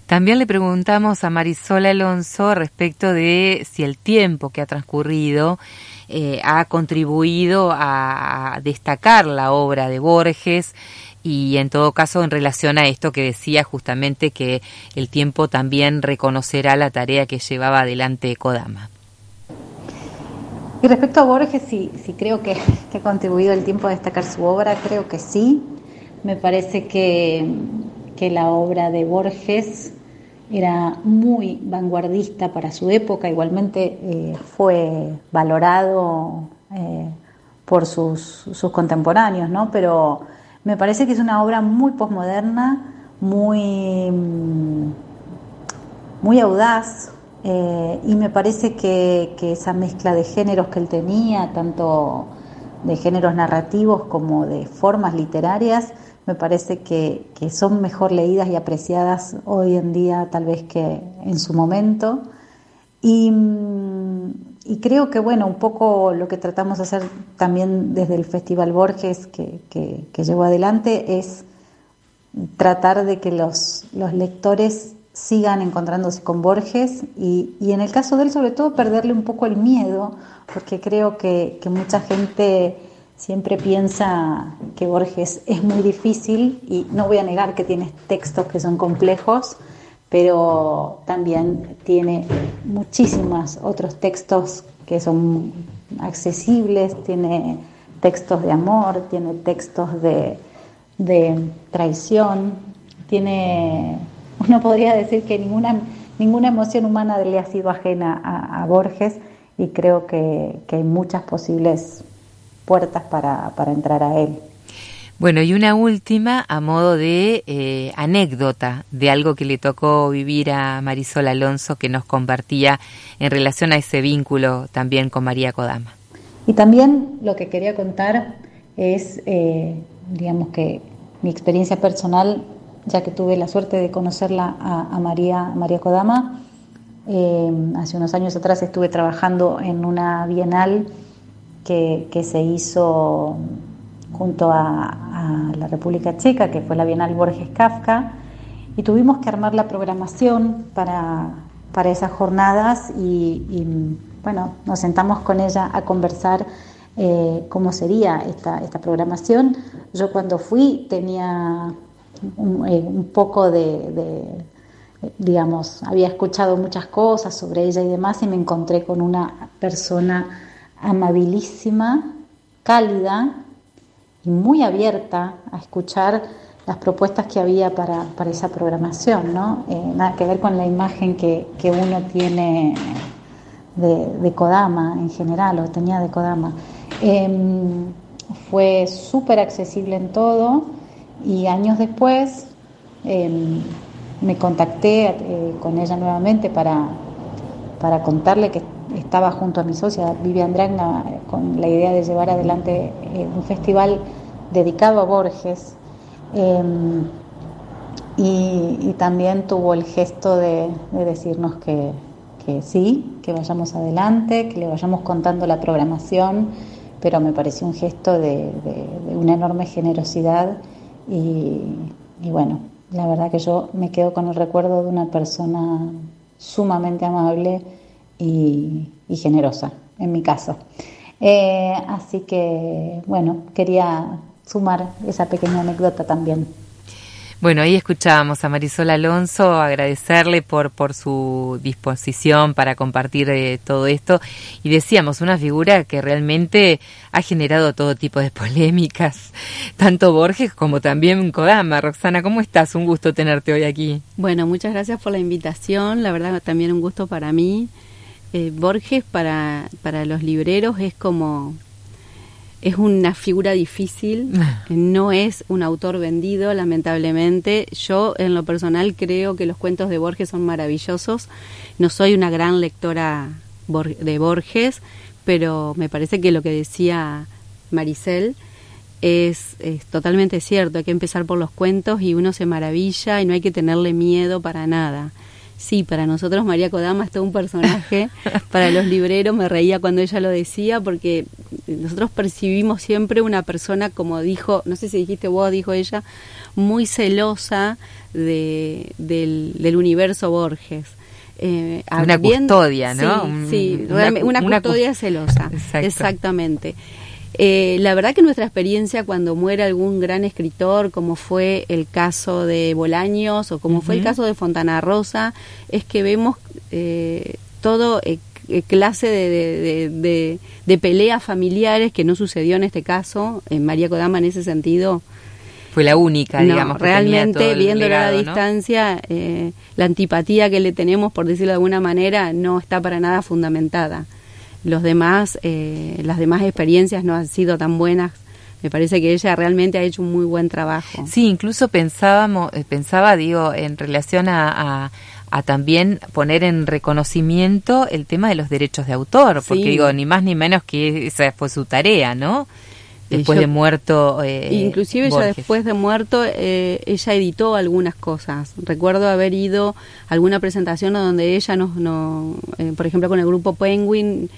También 0.10 0.40
le 0.40 0.48
preguntamos 0.48 1.24
a 1.24 1.30
Marisol 1.30 1.86
Alonso 1.86 2.56
respecto 2.56 3.14
de 3.14 3.64
si 3.72 3.84
el 3.84 3.96
tiempo 3.96 4.50
que 4.50 4.62
ha 4.62 4.66
transcurrido 4.66 5.60
eh, 6.08 6.42
ha 6.44 6.66
contribuido 6.66 7.70
a 7.72 8.60
destacar 8.64 9.28
la 9.28 9.52
obra 9.52 9.88
de 9.88 10.00
Borges 10.00 10.74
y 11.22 11.58
en 11.58 11.70
todo 11.70 11.92
caso 11.92 12.24
en 12.24 12.32
relación 12.32 12.80
a 12.80 12.88
esto 12.88 13.12
que 13.12 13.22
decía 13.22 13.64
justamente 13.64 14.32
que 14.32 14.64
el 14.96 15.10
tiempo 15.10 15.48
también 15.48 16.02
reconocerá 16.02 16.76
la 16.76 16.90
tarea 16.90 17.28
que 17.28 17.38
llevaba 17.38 17.82
adelante 17.82 18.36
Kodama. 18.36 18.90
Y 20.82 20.88
respecto 20.88 21.20
a 21.20 21.26
Borges, 21.26 21.62
sí, 21.70 21.92
sí 22.04 22.16
creo 22.18 22.42
que, 22.42 22.58
que, 22.92 22.98
ha 22.98 23.02
contribuido 23.02 23.54
el 23.54 23.64
tiempo 23.64 23.86
a 23.86 23.92
destacar 23.92 24.24
su 24.24 24.44
obra, 24.44 24.74
creo 24.74 25.08
que 25.08 25.20
sí. 25.20 25.62
Me 26.24 26.36
parece 26.36 26.88
que, 26.88 27.48
que 28.16 28.32
la 28.32 28.48
obra 28.48 28.90
de 28.90 29.06
Borges 29.06 29.94
era 30.52 30.96
muy 31.04 31.60
vanguardista 31.64 32.52
para 32.52 32.72
su 32.72 32.90
época, 32.90 33.30
igualmente 33.30 34.00
eh, 34.02 34.38
fue 34.58 35.14
valorado 35.32 36.44
eh, 36.76 37.10
por 37.66 37.86
sus, 37.86 38.50
contemporáneos, 38.72 39.50
¿no? 39.50 39.70
pero 39.72 40.22
me 40.64 40.76
parece 40.76 41.06
que 41.06 41.14
es 41.14 41.20
una 41.20 41.44
obra 41.44 41.62
muy 41.62 41.92
posmoderna, 41.92 42.94
muy, 43.22 44.12
muy 46.22 46.40
audaz, 46.40 47.12
eh, 47.44 48.00
y 48.06 48.16
me 48.16 48.30
parece 48.30 48.76
que, 48.76 49.36
que, 49.38 49.54
esa 49.54 49.72
mezcla 49.72 50.14
de 50.14 50.24
géneros 50.24 50.68
que 50.68 50.80
él 50.80 50.90
tenía, 50.90 51.54
tanto 51.54 52.26
de 52.84 52.96
géneros 52.96 53.36
narrativos 53.36 54.04
como 54.06 54.46
de 54.46 54.66
formas 54.66 55.14
literarias, 55.14 55.94
me 56.30 56.36
parece 56.36 56.78
que, 56.84 57.26
son 57.50 57.82
mejor 57.82 58.12
leídas 58.12 58.48
y 58.50 58.56
apreciadas 58.56 59.36
hoy 59.46 59.78
en 59.78 59.94
día 59.94 60.28
tal 60.32 60.46
vez 60.46 60.62
que 60.62 61.02
en 61.26 61.40
su 61.40 61.54
momento. 61.56 62.22
Y, 63.02 63.34
creo 64.80 65.10
que, 65.10 65.18
bueno, 65.18 65.48
un 65.48 65.56
poco 65.56 66.14
lo 66.14 66.28
que 66.28 66.38
tratamos 66.38 66.78
de 66.78 66.84
hacer 66.84 67.02
también 67.36 67.96
desde 67.96 68.14
el 68.14 68.26
Festival 68.26 68.72
Borges 68.72 69.26
que, 69.26 69.60
que, 69.72 70.24
llevo 70.24 70.44
adelante 70.44 71.18
es 71.18 71.46
tratar 72.58 73.06
de 73.06 73.20
que 73.20 73.32
los, 73.32 73.86
los 73.92 74.14
lectores 74.14 74.94
sigan 75.14 75.64
encontrándose 75.64 76.22
con 76.22 76.44
Borges 76.44 77.06
y, 77.18 77.56
en 77.60 77.82
el 77.82 77.92
caso 77.92 78.18
de 78.18 78.24
él 78.24 78.32
sobre 78.32 78.52
todo 78.52 78.76
perderle 78.76 79.14
un 79.14 79.24
poco 79.24 79.48
el 79.48 79.58
miedo, 79.58 80.12
porque 80.54 80.80
creo 80.80 81.18
que, 81.18 81.60
mucha 81.72 82.02
gente 82.02 82.78
siempre 83.20 83.58
piensa 83.58 84.56
que 84.76 84.88
Borges 84.88 85.42
es 85.46 85.64
muy 85.64 85.84
difícil 85.84 86.60
y 86.68 86.88
no 86.92 87.08
voy 87.08 87.20
a 87.20 87.24
negar 87.24 87.54
que 87.54 87.64
tiene 87.64 87.92
textos 88.08 88.48
que 88.48 88.60
son 88.60 88.78
complejos, 88.78 89.58
pero 90.10 91.02
también 91.06 91.78
tiene 91.84 92.26
muchísimos 92.66 93.60
otros 93.62 94.00
textos 94.00 94.64
que 94.88 95.00
son 95.00 95.54
accesibles, 96.00 97.04
tiene 97.04 97.58
textos 98.02 98.42
de 98.42 98.52
amor, 98.52 99.04
tiene 99.12 99.36
textos 99.36 100.02
de, 100.02 100.40
de 100.98 101.52
traición, 101.70 102.54
tiene 103.08 104.00
uno 104.48 104.62
podría 104.62 104.96
decir 104.96 105.24
que 105.24 105.38
ninguna, 105.38 105.82
ninguna 106.18 106.48
emoción 106.48 106.86
humana 106.86 107.18
le 107.20 107.38
ha 107.38 107.46
sido 107.46 107.70
ajena 107.70 108.22
a, 108.24 108.66
Borges 108.66 109.18
y 109.58 109.68
creo 109.68 110.08
que, 110.08 110.60
hay 110.72 110.84
muchas 110.84 111.24
posibles 111.24 112.04
puertas 112.70 113.02
para, 113.10 113.52
entrar 113.66 114.04
a 114.04 114.20
él. 114.20 114.38
Bueno, 115.18 115.42
y 115.42 115.56
una 115.56 115.74
última 115.74 116.46
a 116.48 116.62
modo 116.62 116.96
de 116.96 117.44
eh, 117.48 117.92
anécdota 117.96 118.86
de 118.92 119.10
algo 119.10 119.34
que 119.34 119.44
le 119.44 119.58
tocó 119.58 120.12
vivir 120.12 120.52
a 120.52 120.80
Marisol 120.82 121.28
Alonso 121.28 121.78
que 121.78 121.90
nos 121.90 122.06
compartía 122.06 122.80
en 123.20 123.32
relación 123.32 123.74
a 123.74 123.78
ese 123.78 124.02
vínculo 124.02 124.68
también 124.72 125.10
con 125.10 125.24
María 125.24 125.52
Kodama. 125.52 125.94
Y 126.46 126.54
también 126.54 127.18
lo 127.24 127.36
que 127.36 127.50
quería 127.50 127.76
contar 127.76 128.36
es, 128.78 129.24
eh, 129.26 129.74
digamos 130.14 130.50
que 130.50 130.80
mi 131.24 131.32
experiencia 131.32 131.78
personal 131.82 132.44
ya 132.86 133.02
que 133.02 133.12
tuve 133.12 133.36
la 133.36 133.48
suerte 133.48 133.78
de 133.78 133.90
conocerla 133.90 134.56
a, 134.60 135.00
María, 135.00 135.44
María 135.56 135.80
Kodama. 135.80 136.42
Eh, 137.08 137.52
hace 137.78 137.98
unos 137.98 138.14
años 138.14 138.36
atrás 138.36 138.62
estuve 138.62 138.90
trabajando 138.90 139.60
en 139.60 139.84
una 139.84 140.28
bienal 140.28 140.88
que, 141.70 142.24
se 142.24 142.42
hizo 142.42 143.38
junto 144.12 144.52
a, 144.52 144.96
la 145.56 145.68
República 145.68 146.18
Checa, 146.18 146.50
que 146.50 146.62
fue 146.62 146.76
la 146.76 146.86
Bienal 146.86 147.14
Borges 147.14 147.50
Kafka, 147.50 148.14
y 148.76 148.84
tuvimos 148.84 149.18
que 149.18 149.30
armar 149.30 149.54
la 149.54 149.68
programación 149.68 150.66
para, 150.74 151.30
para 151.74 151.90
esas 151.90 152.12
jornadas 152.12 152.92
y, 152.98 153.66
bueno, 154.24 154.54
nos 154.66 154.80
sentamos 154.80 155.20
con 155.20 155.40
ella 155.40 155.70
a 155.72 155.82
conversar 155.84 156.46
eh, 156.98 157.46
cómo 157.50 157.72
sería 157.72 158.24
esta, 158.28 158.60
esta 158.60 158.80
programación. 158.80 159.56
Yo 159.94 160.12
cuando 160.12 160.40
fui 160.40 160.88
tenía 160.90 161.74
un, 162.38 162.68
eh, 162.68 163.06
poco 163.14 163.52
de, 163.52 164.44
digamos, 165.18 165.84
había 165.84 166.08
escuchado 166.08 166.58
muchas 166.58 166.88
cosas 166.88 167.36
sobre 167.36 167.66
ella 167.66 167.84
y 167.84 167.88
demás 167.88 168.24
y 168.24 168.28
me 168.28 168.36
encontré 168.36 168.84
con 168.84 169.02
una 169.02 169.50
persona 169.60 170.49
amabilísima, 170.82 172.14
cálida 172.64 173.36
y 174.24 174.30
muy 174.30 174.64
abierta 174.64 175.36
a 175.52 175.58
escuchar 175.58 176.22
las 176.66 176.78
propuestas 176.78 177.26
que 177.26 177.40
había 177.40 177.74
para, 177.74 178.06
esa 178.30 178.50
programación, 178.50 179.34
¿no? 179.34 179.64
Eh, 179.70 179.82
nada 179.96 180.16
que 180.16 180.26
ver 180.26 180.40
con 180.40 180.56
la 180.56 180.68
imagen 180.68 181.16
que, 181.16 181.48
uno 181.64 182.04
tiene 182.14 182.76
de, 183.76 184.32
Kodama 184.34 184.94
en 185.00 185.10
general, 185.10 185.60
o 185.60 185.64
tenía 185.70 186.00
de 186.00 186.10
Kodama. 186.10 186.54
Em, 187.02 187.92
fue 188.52 188.86
súper 188.86 189.40
accesible 189.40 189.96
en 189.96 190.10
todo 190.10 190.66
y 191.26 191.48
años 191.48 191.80
después 191.80 192.46
em, 193.04 193.62
me 194.22 194.38
contacté 194.38 195.08
eh, 195.08 195.56
con 195.60 195.80
ella 195.80 195.98
nuevamente 195.98 196.50
para, 196.50 196.88
para 197.80 198.04
contarle 198.04 198.52
que 198.52 198.62
estaba 198.96 199.32
junto 199.32 199.62
a 199.62 199.64
mi 199.64 199.74
socia 199.74 200.14
Vivian 200.24 200.54
Dragna 200.54 201.04
con 201.30 201.60
la 201.62 201.68
idea 201.68 201.92
de 201.92 202.04
llevar 202.04 202.30
adelante 202.30 202.92
eh, 203.14 203.28
un 203.36 203.44
festival 203.44 204.00
dedicado 204.52 205.00
a 205.00 205.06
Borges. 205.06 205.76
Em, 206.34 207.06
y, 208.18 208.94
también 208.98 209.48
tuvo 209.48 209.74
el 209.74 209.86
gesto 209.86 210.36
de, 210.36 210.70
decirnos 210.92 211.56
que, 211.56 211.94
sí, 212.62 213.18
que 213.22 213.32
vayamos 213.32 213.76
adelante, 213.76 214.50
que 214.50 214.60
le 214.60 214.68
vayamos 214.68 215.02
contando 215.02 215.48
la 215.48 215.62
programación, 215.62 216.50
pero 217.00 217.22
me 217.22 217.32
pareció 217.32 217.66
un 217.66 217.74
gesto 217.74 218.20
de 218.20 218.52
una 219.16 219.36
enorme 219.36 219.66
generosidad 219.66 220.58
y, 221.10 222.30
bueno, 222.30 222.60
la 222.92 223.08
verdad 223.08 223.32
que 223.32 223.40
yo 223.40 223.70
me 223.74 223.90
quedo 223.90 224.14
con 224.14 224.28
el 224.28 224.36
recuerdo 224.36 224.84
de 224.84 224.90
una 224.90 225.06
persona 225.06 225.92
sumamente 226.40 227.06
amable 227.06 227.62
y, 228.18 228.90
generosa, 229.10 229.72
en 230.00 230.12
mi 230.12 230.24
caso. 230.24 230.56
Eh, 231.20 231.74
así 231.88 232.22
que, 232.22 233.02
bueno, 233.06 233.44
quería 233.54 234.20
sumar 234.46 234.94
esa 235.06 235.28
pequeña 235.28 235.60
anécdota 235.60 236.06
también. 236.06 236.48
Bueno, 237.42 237.62
ahí 237.62 237.76
escuchábamos 237.76 238.44
a 238.44 238.50
Marisol 238.50 238.90
Alonso, 238.90 239.62
agradecerle 239.62 240.42
por, 240.42 240.72
por 240.72 240.94
su 240.94 241.58
disposición 241.64 242.54
para 242.54 242.76
compartir 242.76 243.30
eh, 243.30 243.58
todo 243.64 243.88
esto 243.88 244.20
y 244.62 244.70
decíamos, 244.70 245.22
una 245.22 245.38
figura 245.38 245.86
que 245.86 246.02
realmente 246.02 246.82
ha 247.14 247.22
generado 247.22 247.72
todo 247.74 247.96
tipo 247.96 248.20
de 248.20 248.30
polémicas, 248.40 249.32
tanto 249.78 250.12
Borges 250.12 250.54
como 250.54 250.82
también 250.82 251.32
Kodama. 251.32 251.80
Roxana, 251.80 252.22
¿cómo 252.22 252.42
estás? 252.42 252.76
Un 252.76 252.86
gusto 252.86 253.14
tenerte 253.14 253.54
hoy 253.54 253.64
aquí. 253.64 254.02
Bueno, 254.18 254.46
muchas 254.46 254.74
gracias 254.74 255.02
por 255.02 255.14
la 255.14 255.20
invitación, 255.20 256.04
la 256.04 256.12
verdad 256.12 256.42
también 256.44 256.74
un 256.74 256.82
gusto 256.82 257.08
para 257.08 257.32
mí. 257.32 257.70
Eh, 258.34 258.52
Borges 258.54 259.06
para, 259.10 259.70
para 259.82 260.04
los 260.04 260.24
libreros 260.24 260.78
es 260.80 260.94
como 260.94 261.56
es 262.62 262.78
una 262.78 263.16
figura 263.16 263.54
difícil, 263.54 264.34
no 264.70 265.12
es 265.12 265.46
un 265.48 265.64
autor 265.64 265.98
vendido, 265.98 266.54
lamentablemente. 266.54 267.68
Yo, 267.72 268.14
en 268.18 268.36
lo 268.36 268.44
personal, 268.44 268.96
creo 268.96 269.36
que 269.36 269.46
los 269.46 269.56
cuentos 269.56 269.90
de 269.90 269.98
Borges 269.98 270.30
son 270.30 270.46
maravillosos. 270.46 271.30
No 271.78 271.90
soy 271.90 272.14
una 272.14 272.30
gran 272.30 272.60
lectora 272.60 273.30
de 273.68 274.20
Borges, 274.20 274.82
pero 275.24 275.74
me 275.78 275.88
parece 275.88 276.20
que 276.20 276.32
lo 276.32 276.42
que 276.42 276.52
decía 276.52 277.28
Maricel 277.72 278.36
es, 279.02 279.56
es 279.60 279.86
totalmente 279.86 280.42
cierto. 280.42 280.80
Hay 280.80 280.84
que 280.84 280.92
empezar 280.92 281.26
por 281.26 281.38
los 281.38 281.52
cuentos 281.52 282.02
y 282.02 282.14
uno 282.14 282.34
se 282.34 282.46
maravilla 282.46 283.22
y 283.22 283.26
no 283.26 283.34
hay 283.34 283.42
que 283.42 283.52
tenerle 283.52 283.94
miedo 283.94 284.42
para 284.42 284.68
nada. 284.68 285.12
Sí, 285.60 285.84
para 285.84 286.08
nosotros 286.08 286.46
María 286.46 286.70
Kodama 286.70 287.04
es 287.04 287.12
todo 287.12 287.22
un 287.22 287.34
personaje. 287.34 288.10
para 288.52 288.72
los 288.72 288.86
libreros 288.86 289.36
me 289.36 289.50
reía 289.50 289.80
cuando 289.80 290.02
ella 290.02 290.22
lo 290.22 290.30
decía 290.30 290.80
porque 290.80 291.26
nosotros 291.68 292.10
percibimos 292.10 292.82
siempre 292.82 293.22
una 293.22 293.44
persona, 293.44 293.90
como 293.90 294.22
dijo, 294.22 294.64
no 294.66 294.78
sé 294.78 294.88
si 294.88 295.00
dijiste 295.00 295.28
vos, 295.28 295.52
dijo 295.52 295.74
ella, 295.74 296.02
muy 296.56 296.86
celosa 296.86 297.78
de, 298.14 298.94
del, 298.98 299.76
universo 299.76 300.32
Borges. 300.32 300.86
Eh, 301.38 301.84
una 301.92 302.18
custodia, 302.18 302.94
¿no? 302.94 303.26
Sí, 303.50 303.86
una, 304.24 304.42
custodia 304.42 304.96
celosa. 304.96 305.52
Exactamente. 305.74 306.74
Eh, 307.36 307.78
la 307.80 307.94
verdad 307.94 308.16
que 308.16 308.22
nuestra 308.22 308.46
experiencia 308.46 309.04
cuando 309.04 309.36
muere 309.36 309.64
algún 309.64 310.00
gran 310.00 310.26
escritor, 310.26 310.92
como 310.92 311.16
fue 311.16 311.66
el 311.70 311.88
caso 311.90 312.46
de 312.46 312.74
Bolaños 312.74 313.52
o 313.52 313.60
como 313.60 313.82
fue 313.82 313.96
el 313.96 314.04
caso 314.04 314.24
de 314.24 314.34
Fontana 314.34 314.82
Rosa, 314.82 315.34
es 315.70 315.84
que 315.84 316.02
vemos 316.02 316.38
eh, 316.72 317.36
todo 317.62 318.02
eh, 318.04 318.18
clase 318.68 319.08
de, 319.08 320.40
de, 320.66 320.78
peleas 320.80 321.24
familiares 321.24 321.92
que 321.92 322.04
no 322.04 322.16
sucedió 322.16 322.56
en 322.56 322.64
este 322.64 322.82
caso. 322.82 323.44
En 323.50 323.64
María 323.64 323.90
Kodama 323.90 324.18
en 324.18 324.26
ese 324.26 324.44
sentido 324.44 325.04
fue 325.72 325.84
la 325.84 325.98
única, 325.98 326.42
digamos. 326.42 326.82
realmente, 326.82 327.54
viéndola 327.54 328.08
a 328.08 328.12
la 328.12 328.18
distancia, 328.18 329.00
la 329.76 329.86
antipatía 329.86 330.50
que 330.50 330.60
le 330.60 330.74
tenemos, 330.74 331.14
por 331.14 331.28
decirlo 331.28 331.52
de 331.52 331.54
alguna 331.54 331.80
manera, 331.80 332.34
no 332.34 332.58
está 332.58 332.82
para 332.82 333.00
nada 333.00 333.22
fundamentada 333.22 334.08
los 334.64 334.84
demás, 334.84 335.40
eh, 335.44 336.02
las 336.04 336.18
demás 336.18 336.42
experiencias 336.42 337.04
no 337.04 337.16
han 337.16 337.28
sido 337.28 337.58
tan 337.58 337.78
buenas. 337.78 338.12
Me 338.62 338.70
parece 338.70 339.00
que 339.00 339.14
ella 339.14 339.36
realmente 339.36 339.78
ha 339.78 339.84
hecho 339.84 340.02
un 340.02 340.12
muy 340.12 340.26
buen 340.26 340.50
trabajo. 340.50 341.06
Sí, 341.08 341.28
incluso 341.28 341.70
pensábamos, 341.70 342.52
eh, 342.54 342.66
pensaba, 342.68 343.16
digo, 343.16 343.54
en 343.54 343.78
relación 343.78 344.28
a, 344.28 344.92
a, 345.32 345.42
también 345.44 346.00
poner 346.12 346.44
en 346.44 346.68
reconocimiento 346.68 347.88
el 347.88 348.06
tema 348.06 348.28
de 348.28 348.36
los 348.36 348.50
derechos 348.50 348.88
de 348.88 348.94
autor, 348.94 349.42
porque 349.48 349.70
digo, 349.70 349.94
ni 349.94 350.06
más 350.06 350.24
ni 350.24 350.36
menos 350.36 350.64
que 350.64 351.08
esa 351.08 351.32
fue 351.32 351.48
su 351.50 351.66
tarea, 351.66 352.16
¿no? 352.16 352.48
Después 353.10 353.40
de 353.40 353.48
muerto. 353.48 354.22
Eh, 354.24 354.50
inclusive 354.52 355.10
ya 355.10 355.34
después 355.34 355.66
de 355.66 355.74
muerto, 355.74 356.24
eh, 356.26 356.82
ella 356.86 357.14
editó 357.14 357.56
algunas 357.56 357.96
cosas. 357.96 358.54
Recuerdo 358.62 359.08
haber 359.08 359.34
ido 359.34 359.76
a 360.08 360.14
alguna 360.14 360.40
presentación 360.40 360.94
donde 360.94 361.36
ella 361.36 361.56
nos, 361.56 361.76
no, 361.76 362.36
eh, 362.58 362.74
por 362.76 362.88
ejemplo, 362.88 363.10
con 363.10 363.20
el 363.20 363.26
grupo 363.26 363.54
Penguin, 363.54 364.30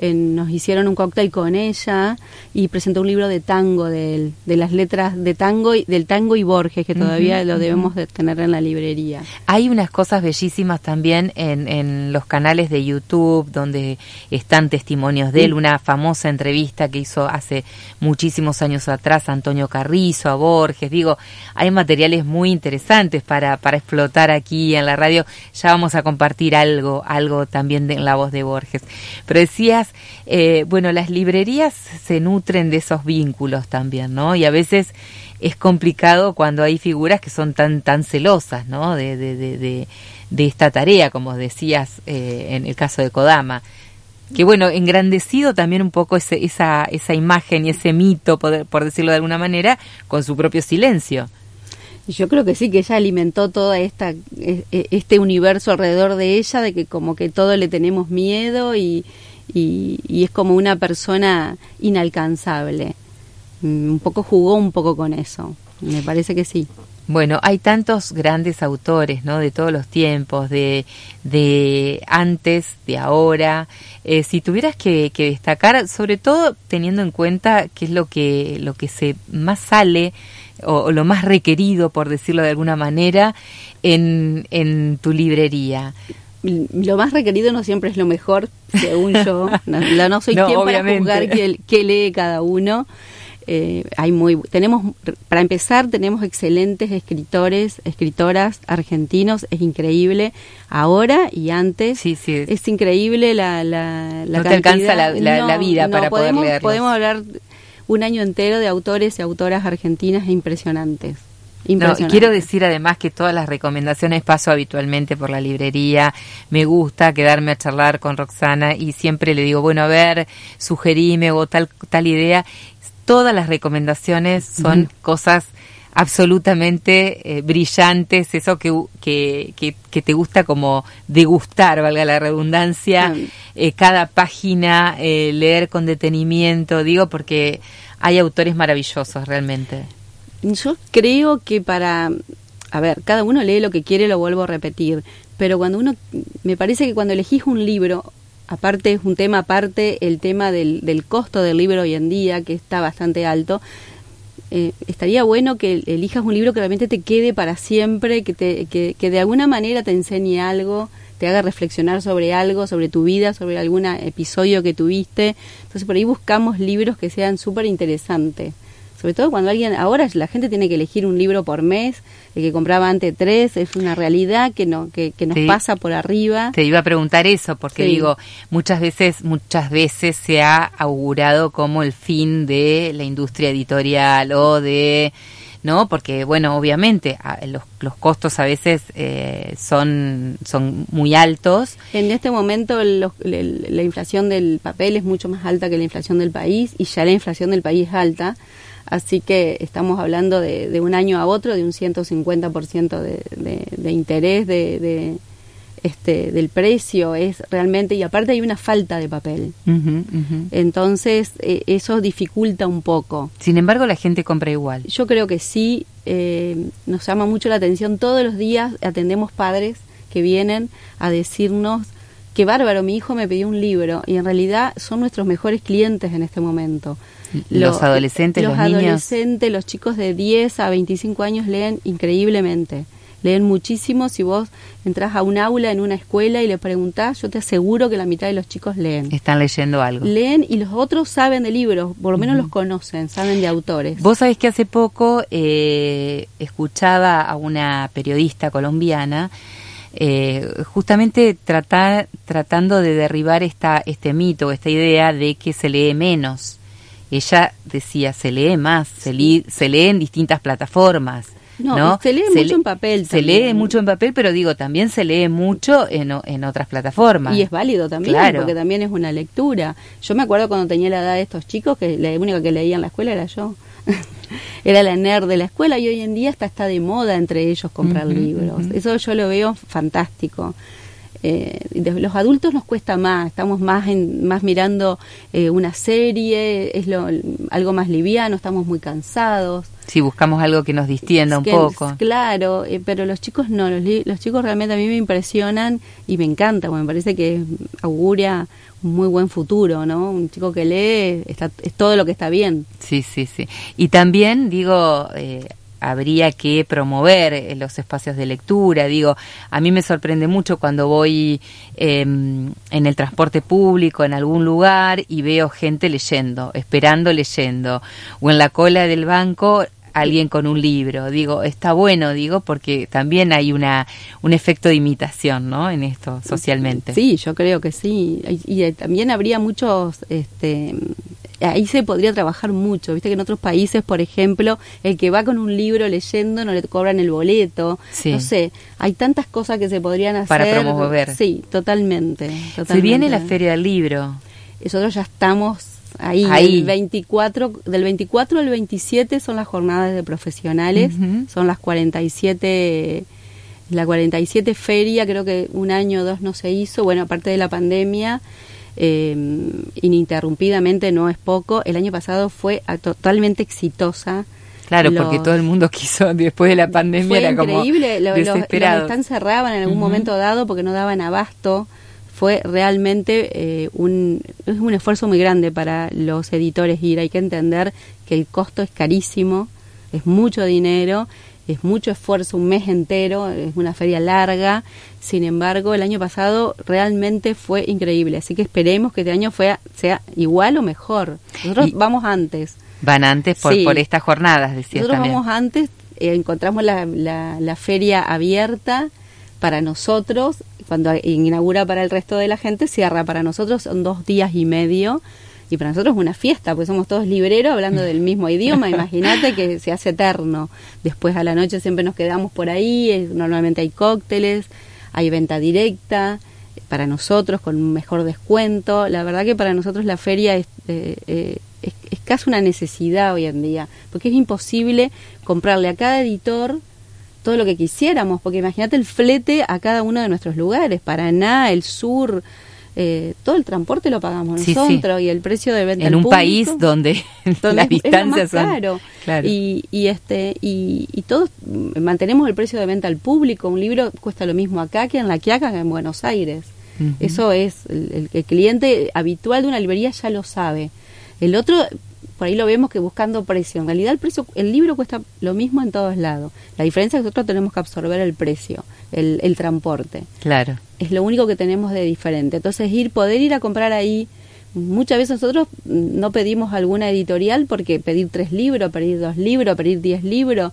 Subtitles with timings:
[0.00, 2.16] nos hicieron un cóctel con ella
[2.54, 6.36] y presentó un libro de tango de, de las letras de tango y del tango
[6.36, 9.22] y Borges que todavía lo debemos de tener en la librería.
[9.46, 13.98] Hay unas cosas bellísimas también en, en los canales de YouTube donde
[14.30, 17.64] están testimonios de él, una famosa entrevista que hizo hace
[18.00, 21.18] muchísimos años atrás Antonio Carrizo a Borges, digo,
[21.54, 26.56] hay materiales muy interesantes para, para explotar aquí en la radio, ya vamos a compartir
[26.56, 28.82] algo, algo también de, en la voz de Borges.
[29.26, 29.89] Pero decías
[30.26, 34.36] eh, bueno, las librerías se nutren de esos vínculos también, ¿no?
[34.36, 34.88] Y a veces
[35.40, 38.94] es complicado cuando hay figuras que son tan, tan celosas, ¿no?
[38.94, 39.86] De, de,
[40.30, 43.62] de, esta tarea, como decías eh, en el caso de Kodama.
[44.34, 48.84] Que bueno, engrandecido también un poco ese, esa, esa imagen y ese mito, por, por
[48.84, 51.28] decirlo de alguna manera, con su propio silencio.
[52.06, 56.38] Yo creo que sí, que ella alimentó todo esta, e, e, este universo alrededor de
[56.38, 59.04] ella, de que como que todo le tenemos miedo y,
[59.52, 62.94] y, es como una persona inalcanzable.
[63.62, 66.66] Mm, un poco jugó un poco con eso, me parece que sí.
[67.12, 69.40] Bueno, hay tantos grandes autores, ¿no?
[69.40, 70.86] De todos los tiempos, de,
[71.24, 73.66] de antes, de ahora.
[74.04, 78.74] Eh, si tuvieras que, destacar, sobre todo teniendo en cuenta qué es lo que, lo
[78.74, 80.12] que se más sale
[80.62, 83.34] o, lo más requerido, por decirlo de alguna manera,
[83.82, 85.94] en, en tu librería
[86.42, 89.50] lo más requerido no siempre es lo mejor, según yo.
[89.66, 92.86] No, no soy quien para juzgar qué, lee cada uno.
[93.46, 94.94] Eh, hay muy tenemos
[95.28, 100.34] para empezar tenemos excelentes escritores escritoras argentinos es increíble
[100.68, 102.44] ahora y antes sí, sí.
[102.46, 106.62] es increíble la la, no te alcanza la, vida para podemos, poder leerlos.
[106.62, 107.22] podemos hablar
[107.88, 111.16] un año entero de autores y autoras argentinas impresionantes
[111.68, 116.14] no, quiero decir además que todas las recomendaciones paso habitualmente por la librería.
[116.50, 120.26] Me gusta quedarme a charlar con Roxana y siempre le digo, bueno, a ver,
[120.58, 122.44] sugerime o tal, tal idea.
[123.04, 125.46] Todas las recomendaciones son cosas
[125.92, 129.52] absolutamente eh, brillantes, eso que, que,
[129.90, 133.12] que, te gusta como degustar, valga la redundancia,
[133.54, 137.60] eh, cada página, eh, leer con detenimiento, digo, porque
[137.98, 139.84] hay autores maravillosos realmente.
[140.42, 142.10] Yo creo que para,
[142.70, 145.04] a ver, cada uno lee lo que quiere, lo vuelvo a repetir,
[145.36, 145.94] pero cuando uno,
[146.44, 148.12] me parece que cuando elegís un libro,
[148.46, 152.42] aparte es un tema aparte, el tema del, del costo del libro hoy en día,
[152.42, 153.60] que está bastante alto,
[154.50, 158.64] eh, estaría bueno que elijas un libro que realmente te quede para siempre, que, te,
[158.64, 163.04] que, que de alguna manera te enseñe algo, te haga reflexionar sobre algo, sobre tu
[163.04, 165.36] vida, sobre algún episodio que tuviste.
[165.62, 168.54] Entonces por ahí buscamos libros que sean súper interesantes
[169.00, 172.02] sobre todo cuando alguien, ahora la gente tiene que elegir un libro por mes,
[172.34, 176.52] el que compraba antes tres, es una realidad que, no, que, nos pasa por arriba.
[176.54, 178.18] Te iba a preguntar eso, porque digo,
[178.50, 184.60] muchas veces, muchas veces se ha augurado como el fin de la industria editorial o
[184.60, 185.12] de...
[185.62, 185.88] ¿no?
[185.88, 191.76] Porque, bueno, obviamente los, los costos a veces eh, son, son muy altos.
[191.92, 196.30] En este momento la inflación del papel es mucho más alta que la inflación del
[196.30, 198.36] país y ya la inflación del país es alta.
[198.86, 203.90] Así que estamos hablando de, un año a otro de un 150% de, de, de
[203.92, 205.16] interés de,
[205.82, 207.14] este, del precio.
[207.14, 209.54] Es realmente, y aparte hay una falta de papel.
[210.50, 213.30] Entonces, eh, eso dificulta un poco.
[213.38, 214.84] Sin embargo, la gente compra igual.
[214.84, 215.86] Yo creo que sí.
[216.06, 217.98] Eh, nos llama mucho la atención.
[217.98, 219.78] Todos los días atendemos padres
[220.10, 221.86] que vienen a decirnos
[222.34, 226.12] que bárbaro, mi hijo me pidió un libro y en realidad son nuestros mejores clientes
[226.12, 226.96] en este momento
[227.48, 232.84] los adolescentes, los, adolescentes, los chicos de 10 a 25 años leen increíblemente.
[233.22, 234.08] Leen muchísimo.
[234.08, 234.48] Si vos
[234.84, 238.06] entras a un aula en una escuela y le preguntás, yo te aseguro que la
[238.06, 239.12] mitad de los chicos leen.
[239.12, 240.06] Están leyendo algo.
[240.06, 244.00] Leen y los otros saben de libros, por lo menos los conocen, saben de autores.
[244.00, 249.30] Vos sabés que hace poco eh, escuchaba a una periodista colombiana
[249.92, 255.94] eh, justamente tratar, tratando de derribar esta, este mito, esta idea de que se lee
[255.94, 256.59] menos
[257.16, 261.26] ella decía, se lee más, se, lee, se lee en distintas plataformas.
[261.58, 263.06] No, se lee mucho en papel.
[263.06, 267.36] Se lee mucho en papel, pero digo, también se lee mucho en, en otras plataformas.
[267.36, 269.76] Y es válido también, porque también es una lectura.
[270.02, 272.76] Yo me acuerdo cuando tenía la edad de estos chicos, que la única que leía
[272.76, 273.54] en la escuela era yo.
[274.64, 277.50] era la nerd de la escuela y hoy en día está, está de moda entre
[277.50, 278.62] ellos comprar libros.
[278.72, 280.54] Eso yo lo veo fantástico.
[281.22, 284.98] Eh, los adultos nos cuesta más, estamos más en, más mirando
[285.32, 287.08] eh, una serie, es lo,
[287.50, 289.66] algo más liviano, estamos muy cansados.
[289.86, 291.94] Sí, buscamos algo que nos distienda un poco.
[291.98, 296.16] Claro, eh, pero los chicos no, los, los, chicos realmente a mí me impresionan y
[296.16, 297.42] me encanta, me parece que
[297.82, 298.46] auguria
[298.82, 300.10] un muy buen futuro, ¿no?
[300.10, 302.66] Un chico que lee está, es todo lo que está bien.
[302.78, 303.48] Sí, sí, sí.
[303.76, 305.46] Y también, digo, eh,
[305.80, 308.86] habría que promover eh, los espacios de lectura.
[308.86, 309.16] Digo,
[309.50, 311.40] a mí me sorprende mucho cuando voy
[311.76, 317.82] em, en el transporte público, en algún lugar, y veo gente leyendo, esperando leyendo,
[318.20, 321.10] o en la cola del banco alguien con un libro.
[321.10, 323.86] Digo, está bueno, digo, porque también hay una
[324.22, 325.70] un efecto de imitación, ¿no?
[325.70, 326.94] En esto socialmente.
[326.94, 328.22] Sí, yo creo que sí.
[328.46, 330.74] Y, y también habría muchos este
[331.40, 332.94] ahí se podría trabajar mucho.
[332.94, 336.52] Viste que en otros países, por ejemplo, el que va con un libro leyendo no
[336.52, 337.78] le cobran el boleto.
[338.04, 340.28] No sé, hay tantas cosas que se podrían hacer.
[340.28, 341.14] Para promover.
[341.14, 342.26] Sí, totalmente.
[342.26, 342.74] totalmente.
[342.74, 344.16] Se viene la Feria del Libro.
[344.62, 345.64] Nosotros ya estamos
[345.98, 346.24] ahí.
[346.28, 346.58] ahí.
[346.58, 350.92] El 24, del 24 al 27 son las jornadas de profesionales,
[351.32, 353.04] son las 47
[353.70, 357.36] la 47 feria, creo que un año o dos no se hizo, bueno, aparte de
[357.36, 358.20] la pandemia,
[358.76, 359.16] eh,
[359.74, 361.62] ininterrumpidamente no es poco.
[361.64, 364.24] El año pasado fue totalmente exitosa.
[364.68, 368.00] Claro, porque todo el mundo quiso, después de la pandemia, era increíble.
[368.02, 368.88] Como desesperado.
[368.88, 371.66] Los, cerraban en algún momento dado porque no daban abasto.
[372.14, 377.00] Fue realmente eh, un, es un esfuerzo muy grande para los editores ir.
[377.00, 377.72] Hay que entender
[378.06, 379.48] que el costo es carísimo,
[379.92, 381.08] es mucho dinero
[381.52, 384.64] es mucho esfuerzo, un mes entero, es una feria larga.
[385.00, 389.32] Sin embargo, el año pasado realmente fue increíble, así que esperemos que este año
[389.74, 391.18] sea igual o mejor.
[391.44, 392.56] Nosotros vamos antes.
[392.82, 397.56] Van antes por, por estas jornadas, decías Nosotros vamos antes, eh, encontramos la, la, la
[397.56, 398.88] feria abierta
[399.38, 404.06] para nosotros, cuando inaugura para el resto de la gente, cierra para nosotros, son dos
[404.06, 405.02] días y medio
[405.50, 409.34] y para nosotros es una fiesta, porque somos todos libreros hablando del mismo idioma, imagínate
[409.34, 410.48] que se hace eterno.
[410.84, 414.46] Después a la noche siempre nos quedamos por ahí, normalmente hay cócteles,
[414.92, 416.20] hay venta directa
[416.68, 418.88] para nosotros con un mejor descuento.
[418.88, 423.12] La verdad que para nosotros la feria es, eh, eh, es, es casi una necesidad
[423.12, 424.92] hoy en día, porque es imposible
[425.24, 426.60] comprarle a cada editor
[427.24, 431.50] todo lo que quisiéramos, porque imagínate el flete a cada uno de nuestros lugares, Paraná,
[431.50, 432.22] el sur,
[432.76, 436.50] eh, todo el transporte lo pagamos nosotros y el precio de venta en un país
[436.58, 437.04] donde,
[437.42, 438.48] las distancias son
[439.04, 439.28] claro.
[439.28, 441.30] y, y este y, y, todos
[441.80, 443.48] mantenemos el precio de venta al público.
[443.48, 446.44] Un libro cuesta lo mismo acá que en La Quiaca que en Buenos Aires.
[446.98, 450.70] Eso es el, el, cliente habitual de una librería ya lo sabe.
[451.20, 451.56] El otro
[452.20, 453.62] por ahí lo vemos que buscando precio.
[453.62, 456.32] En realidad el precio, el libro cuesta lo mismo en todos lados.
[456.58, 460.04] La diferencia es que nosotros tenemos que absorber el precio, el, el transporte.
[460.18, 460.58] Claro.
[460.78, 462.36] Es lo único que tenemos de diferente.
[462.36, 464.06] Entonces ir, poder ir a comprar ahí,
[464.52, 469.80] muchas veces nosotros no pedimos alguna editorial porque pedir tres libros, pedir dos libros, pedir
[469.80, 470.52] diez libros,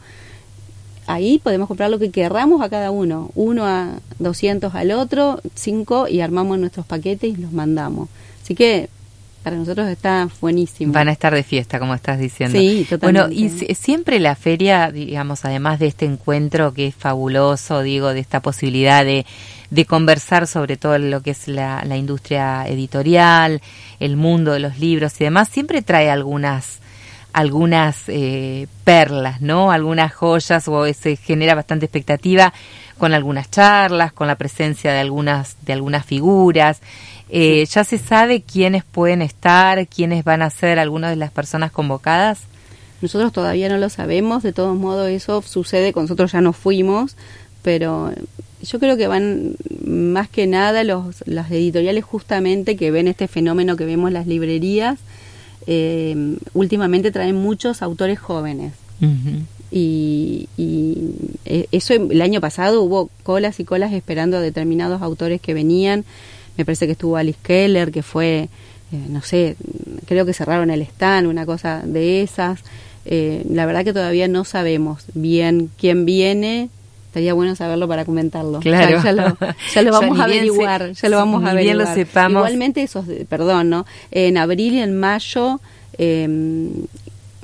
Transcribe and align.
ahí 1.06 1.38
podemos 1.38 1.68
comprar 1.68 1.90
lo 1.90 2.00
que 2.00 2.12
querramos 2.12 2.62
a 2.62 2.70
cada 2.70 2.92
uno, 2.92 3.30
uno 3.36 3.66
a 3.66 4.00
200 4.20 4.74
al 4.74 4.92
otro, 4.92 5.42
cinco 5.54 6.08
y 6.08 6.22
armamos 6.22 6.60
nuestros 6.60 6.86
paquetes 6.86 7.38
y 7.38 7.42
los 7.42 7.52
mandamos. 7.52 8.08
Así 8.42 8.56
que 8.56 8.88
para 9.48 9.60
nosotros 9.60 9.88
está 9.88 10.28
buenísimo. 10.42 10.92
Van 10.92 11.08
a 11.08 11.14
estar 11.14 11.34
de 11.34 11.42
fiesta, 11.42 11.80
como 11.80 11.94
estás 11.94 12.20
diciendo. 12.20 12.60
Sí, 12.60 12.86
totalmente. 12.90 13.34
Bueno, 13.34 13.34
y 13.34 13.76
siempre 13.76 14.20
la 14.20 14.36
feria, 14.36 14.92
digamos, 14.92 15.46
además 15.46 15.80
de 15.80 15.88
este 15.88 16.04
encuentro 16.04 16.74
que 16.74 16.88
es 16.88 16.96
fabuloso, 16.96 17.82
digo, 17.82 18.14
de 18.14 18.20
esta 18.20 18.42
posibilidad 18.42 19.06
de, 19.06 19.26
de 19.70 19.86
conversar 19.86 20.48
sobre 20.48 20.76
todo 20.76 20.98
lo 20.98 21.22
que 21.22 21.32
es 21.32 21.48
la, 21.48 21.82
la 21.86 21.96
industria 21.96 22.68
editorial, 22.68 23.62
el 24.02 24.18
mundo 24.18 24.52
de 24.52 24.60
los 24.60 24.80
libros 24.80 25.14
y 25.22 25.24
demás, 25.24 25.48
siempre 25.48 25.82
trae 25.82 26.10
algunas 26.10 26.80
algunas 27.38 27.98
eh, 28.08 28.66
perlas, 28.84 29.42
¿no? 29.42 29.72
Algunas 29.72 30.12
joyas 30.12 30.68
o 30.68 30.92
se 30.92 31.18
genera 31.18 31.54
bastante 31.54 31.86
expectativa 31.86 32.52
con 32.98 33.14
algunas 33.14 33.52
charlas, 33.52 34.12
con 34.12 34.26
la 34.26 34.38
presencia 34.38 34.92
de 34.92 35.02
algunas 35.02 35.56
de 35.62 35.74
algunas 35.74 36.04
figuras. 36.04 36.82
Eh, 37.30 37.68
¿Ya 37.70 37.84
se 37.84 38.00
sabe 38.00 38.42
quiénes 38.42 38.84
pueden 38.84 39.22
estar, 39.22 39.86
quiénes 39.88 40.24
van 40.24 40.42
a 40.42 40.50
ser 40.50 40.80
algunas 40.80 41.12
de 41.12 41.18
las 41.18 41.30
personas 41.30 41.72
convocadas? 41.72 42.40
Nosotros 43.04 43.32
todavía 43.32 43.70
no 43.70 43.78
lo 43.78 43.90
sabemos, 43.90 44.42
de 44.42 44.52
todos 44.52 44.76
modos 44.76 45.08
eso 45.10 45.44
sucede, 45.44 45.94
con 45.94 46.06
nosotros 46.06 46.32
ya 46.32 46.42
no 46.42 46.54
fuimos, 46.54 47.18
pero 47.62 48.12
yo 48.64 48.80
creo 48.80 48.98
que 48.98 49.06
van 49.06 49.54
más 49.86 50.28
que 50.28 50.48
nada 50.48 50.84
los, 50.84 51.24
las 51.28 51.52
editoriales 51.52 52.04
justamente 52.04 52.76
que 52.76 52.90
ven 52.90 53.08
este 53.08 53.28
fenómeno 53.28 53.76
que 53.76 53.86
vemos 53.86 54.08
en 54.08 54.16
las 54.16 54.26
librerías, 54.26 54.98
eh, 55.68 56.38
últimamente 56.54 57.12
traen 57.12 57.36
muchos 57.36 57.82
autores 57.82 58.20
jóvenes. 58.20 58.74
y, 59.70 60.50
y, 60.58 60.98
eh, 61.46 61.68
eso 61.72 61.94
el 61.94 62.22
año 62.22 62.42
pasado 62.42 62.82
hubo 62.82 63.12
colas 63.22 63.60
y 63.60 63.64
colas 63.64 63.94
esperando 63.94 64.38
a 64.38 64.42
determinados 64.42 65.02
autores 65.04 65.40
que 65.40 65.54
venían 65.54 66.04
me 66.58 66.66
parece 66.66 66.88
que 66.88 66.94
estuvo 66.94 67.18
Alice 67.18 67.40
Keller, 67.42 67.92
que 67.92 68.02
fue, 68.02 68.50
eh, 68.92 69.06
no 69.10 69.22
sé, 69.22 69.56
creo 70.08 70.26
que 70.26 70.34
cerraron 70.34 70.72
el 70.72 70.82
stand, 70.82 71.28
una 71.28 71.46
cosa 71.46 71.84
de 71.86 72.24
esas. 72.24 72.62
Eh, 73.06 73.46
la 73.50 73.66
verdad 73.66 73.86
que 73.86 73.94
todavía 73.94 74.28
no 74.28 74.44
sabemos 74.44 75.04
bien 75.14 75.70
quién 75.78 76.06
viene. 76.06 76.70
Estaría 77.08 77.34
bueno 77.34 77.56
saberlo 77.56 77.88
para 77.88 78.06
comentarlo. 78.06 78.60
Claro. 78.60 79.02
Ya, 79.04 79.12
lo, 79.12 79.38
ya 79.74 79.82
lo, 79.82 79.92
vamos 80.00 80.20
a 80.20 80.26
averiguar. 80.26 80.92
ya 80.92 81.10
lo 81.10 81.18
vamos 81.18 81.44
a 81.44 81.52
averiguar. 81.52 81.78
Bien 81.78 81.78
lo 81.78 81.94
sepamos. 81.94 82.42
Igualmente, 82.42 82.84
esos, 82.84 83.06
perdón, 83.28 83.70
¿no? 83.70 83.86
En 84.12 84.38
abril 84.38 84.76
y 84.76 84.80
en 84.80 84.98
mayo 85.00 85.60
eh, 85.98 86.28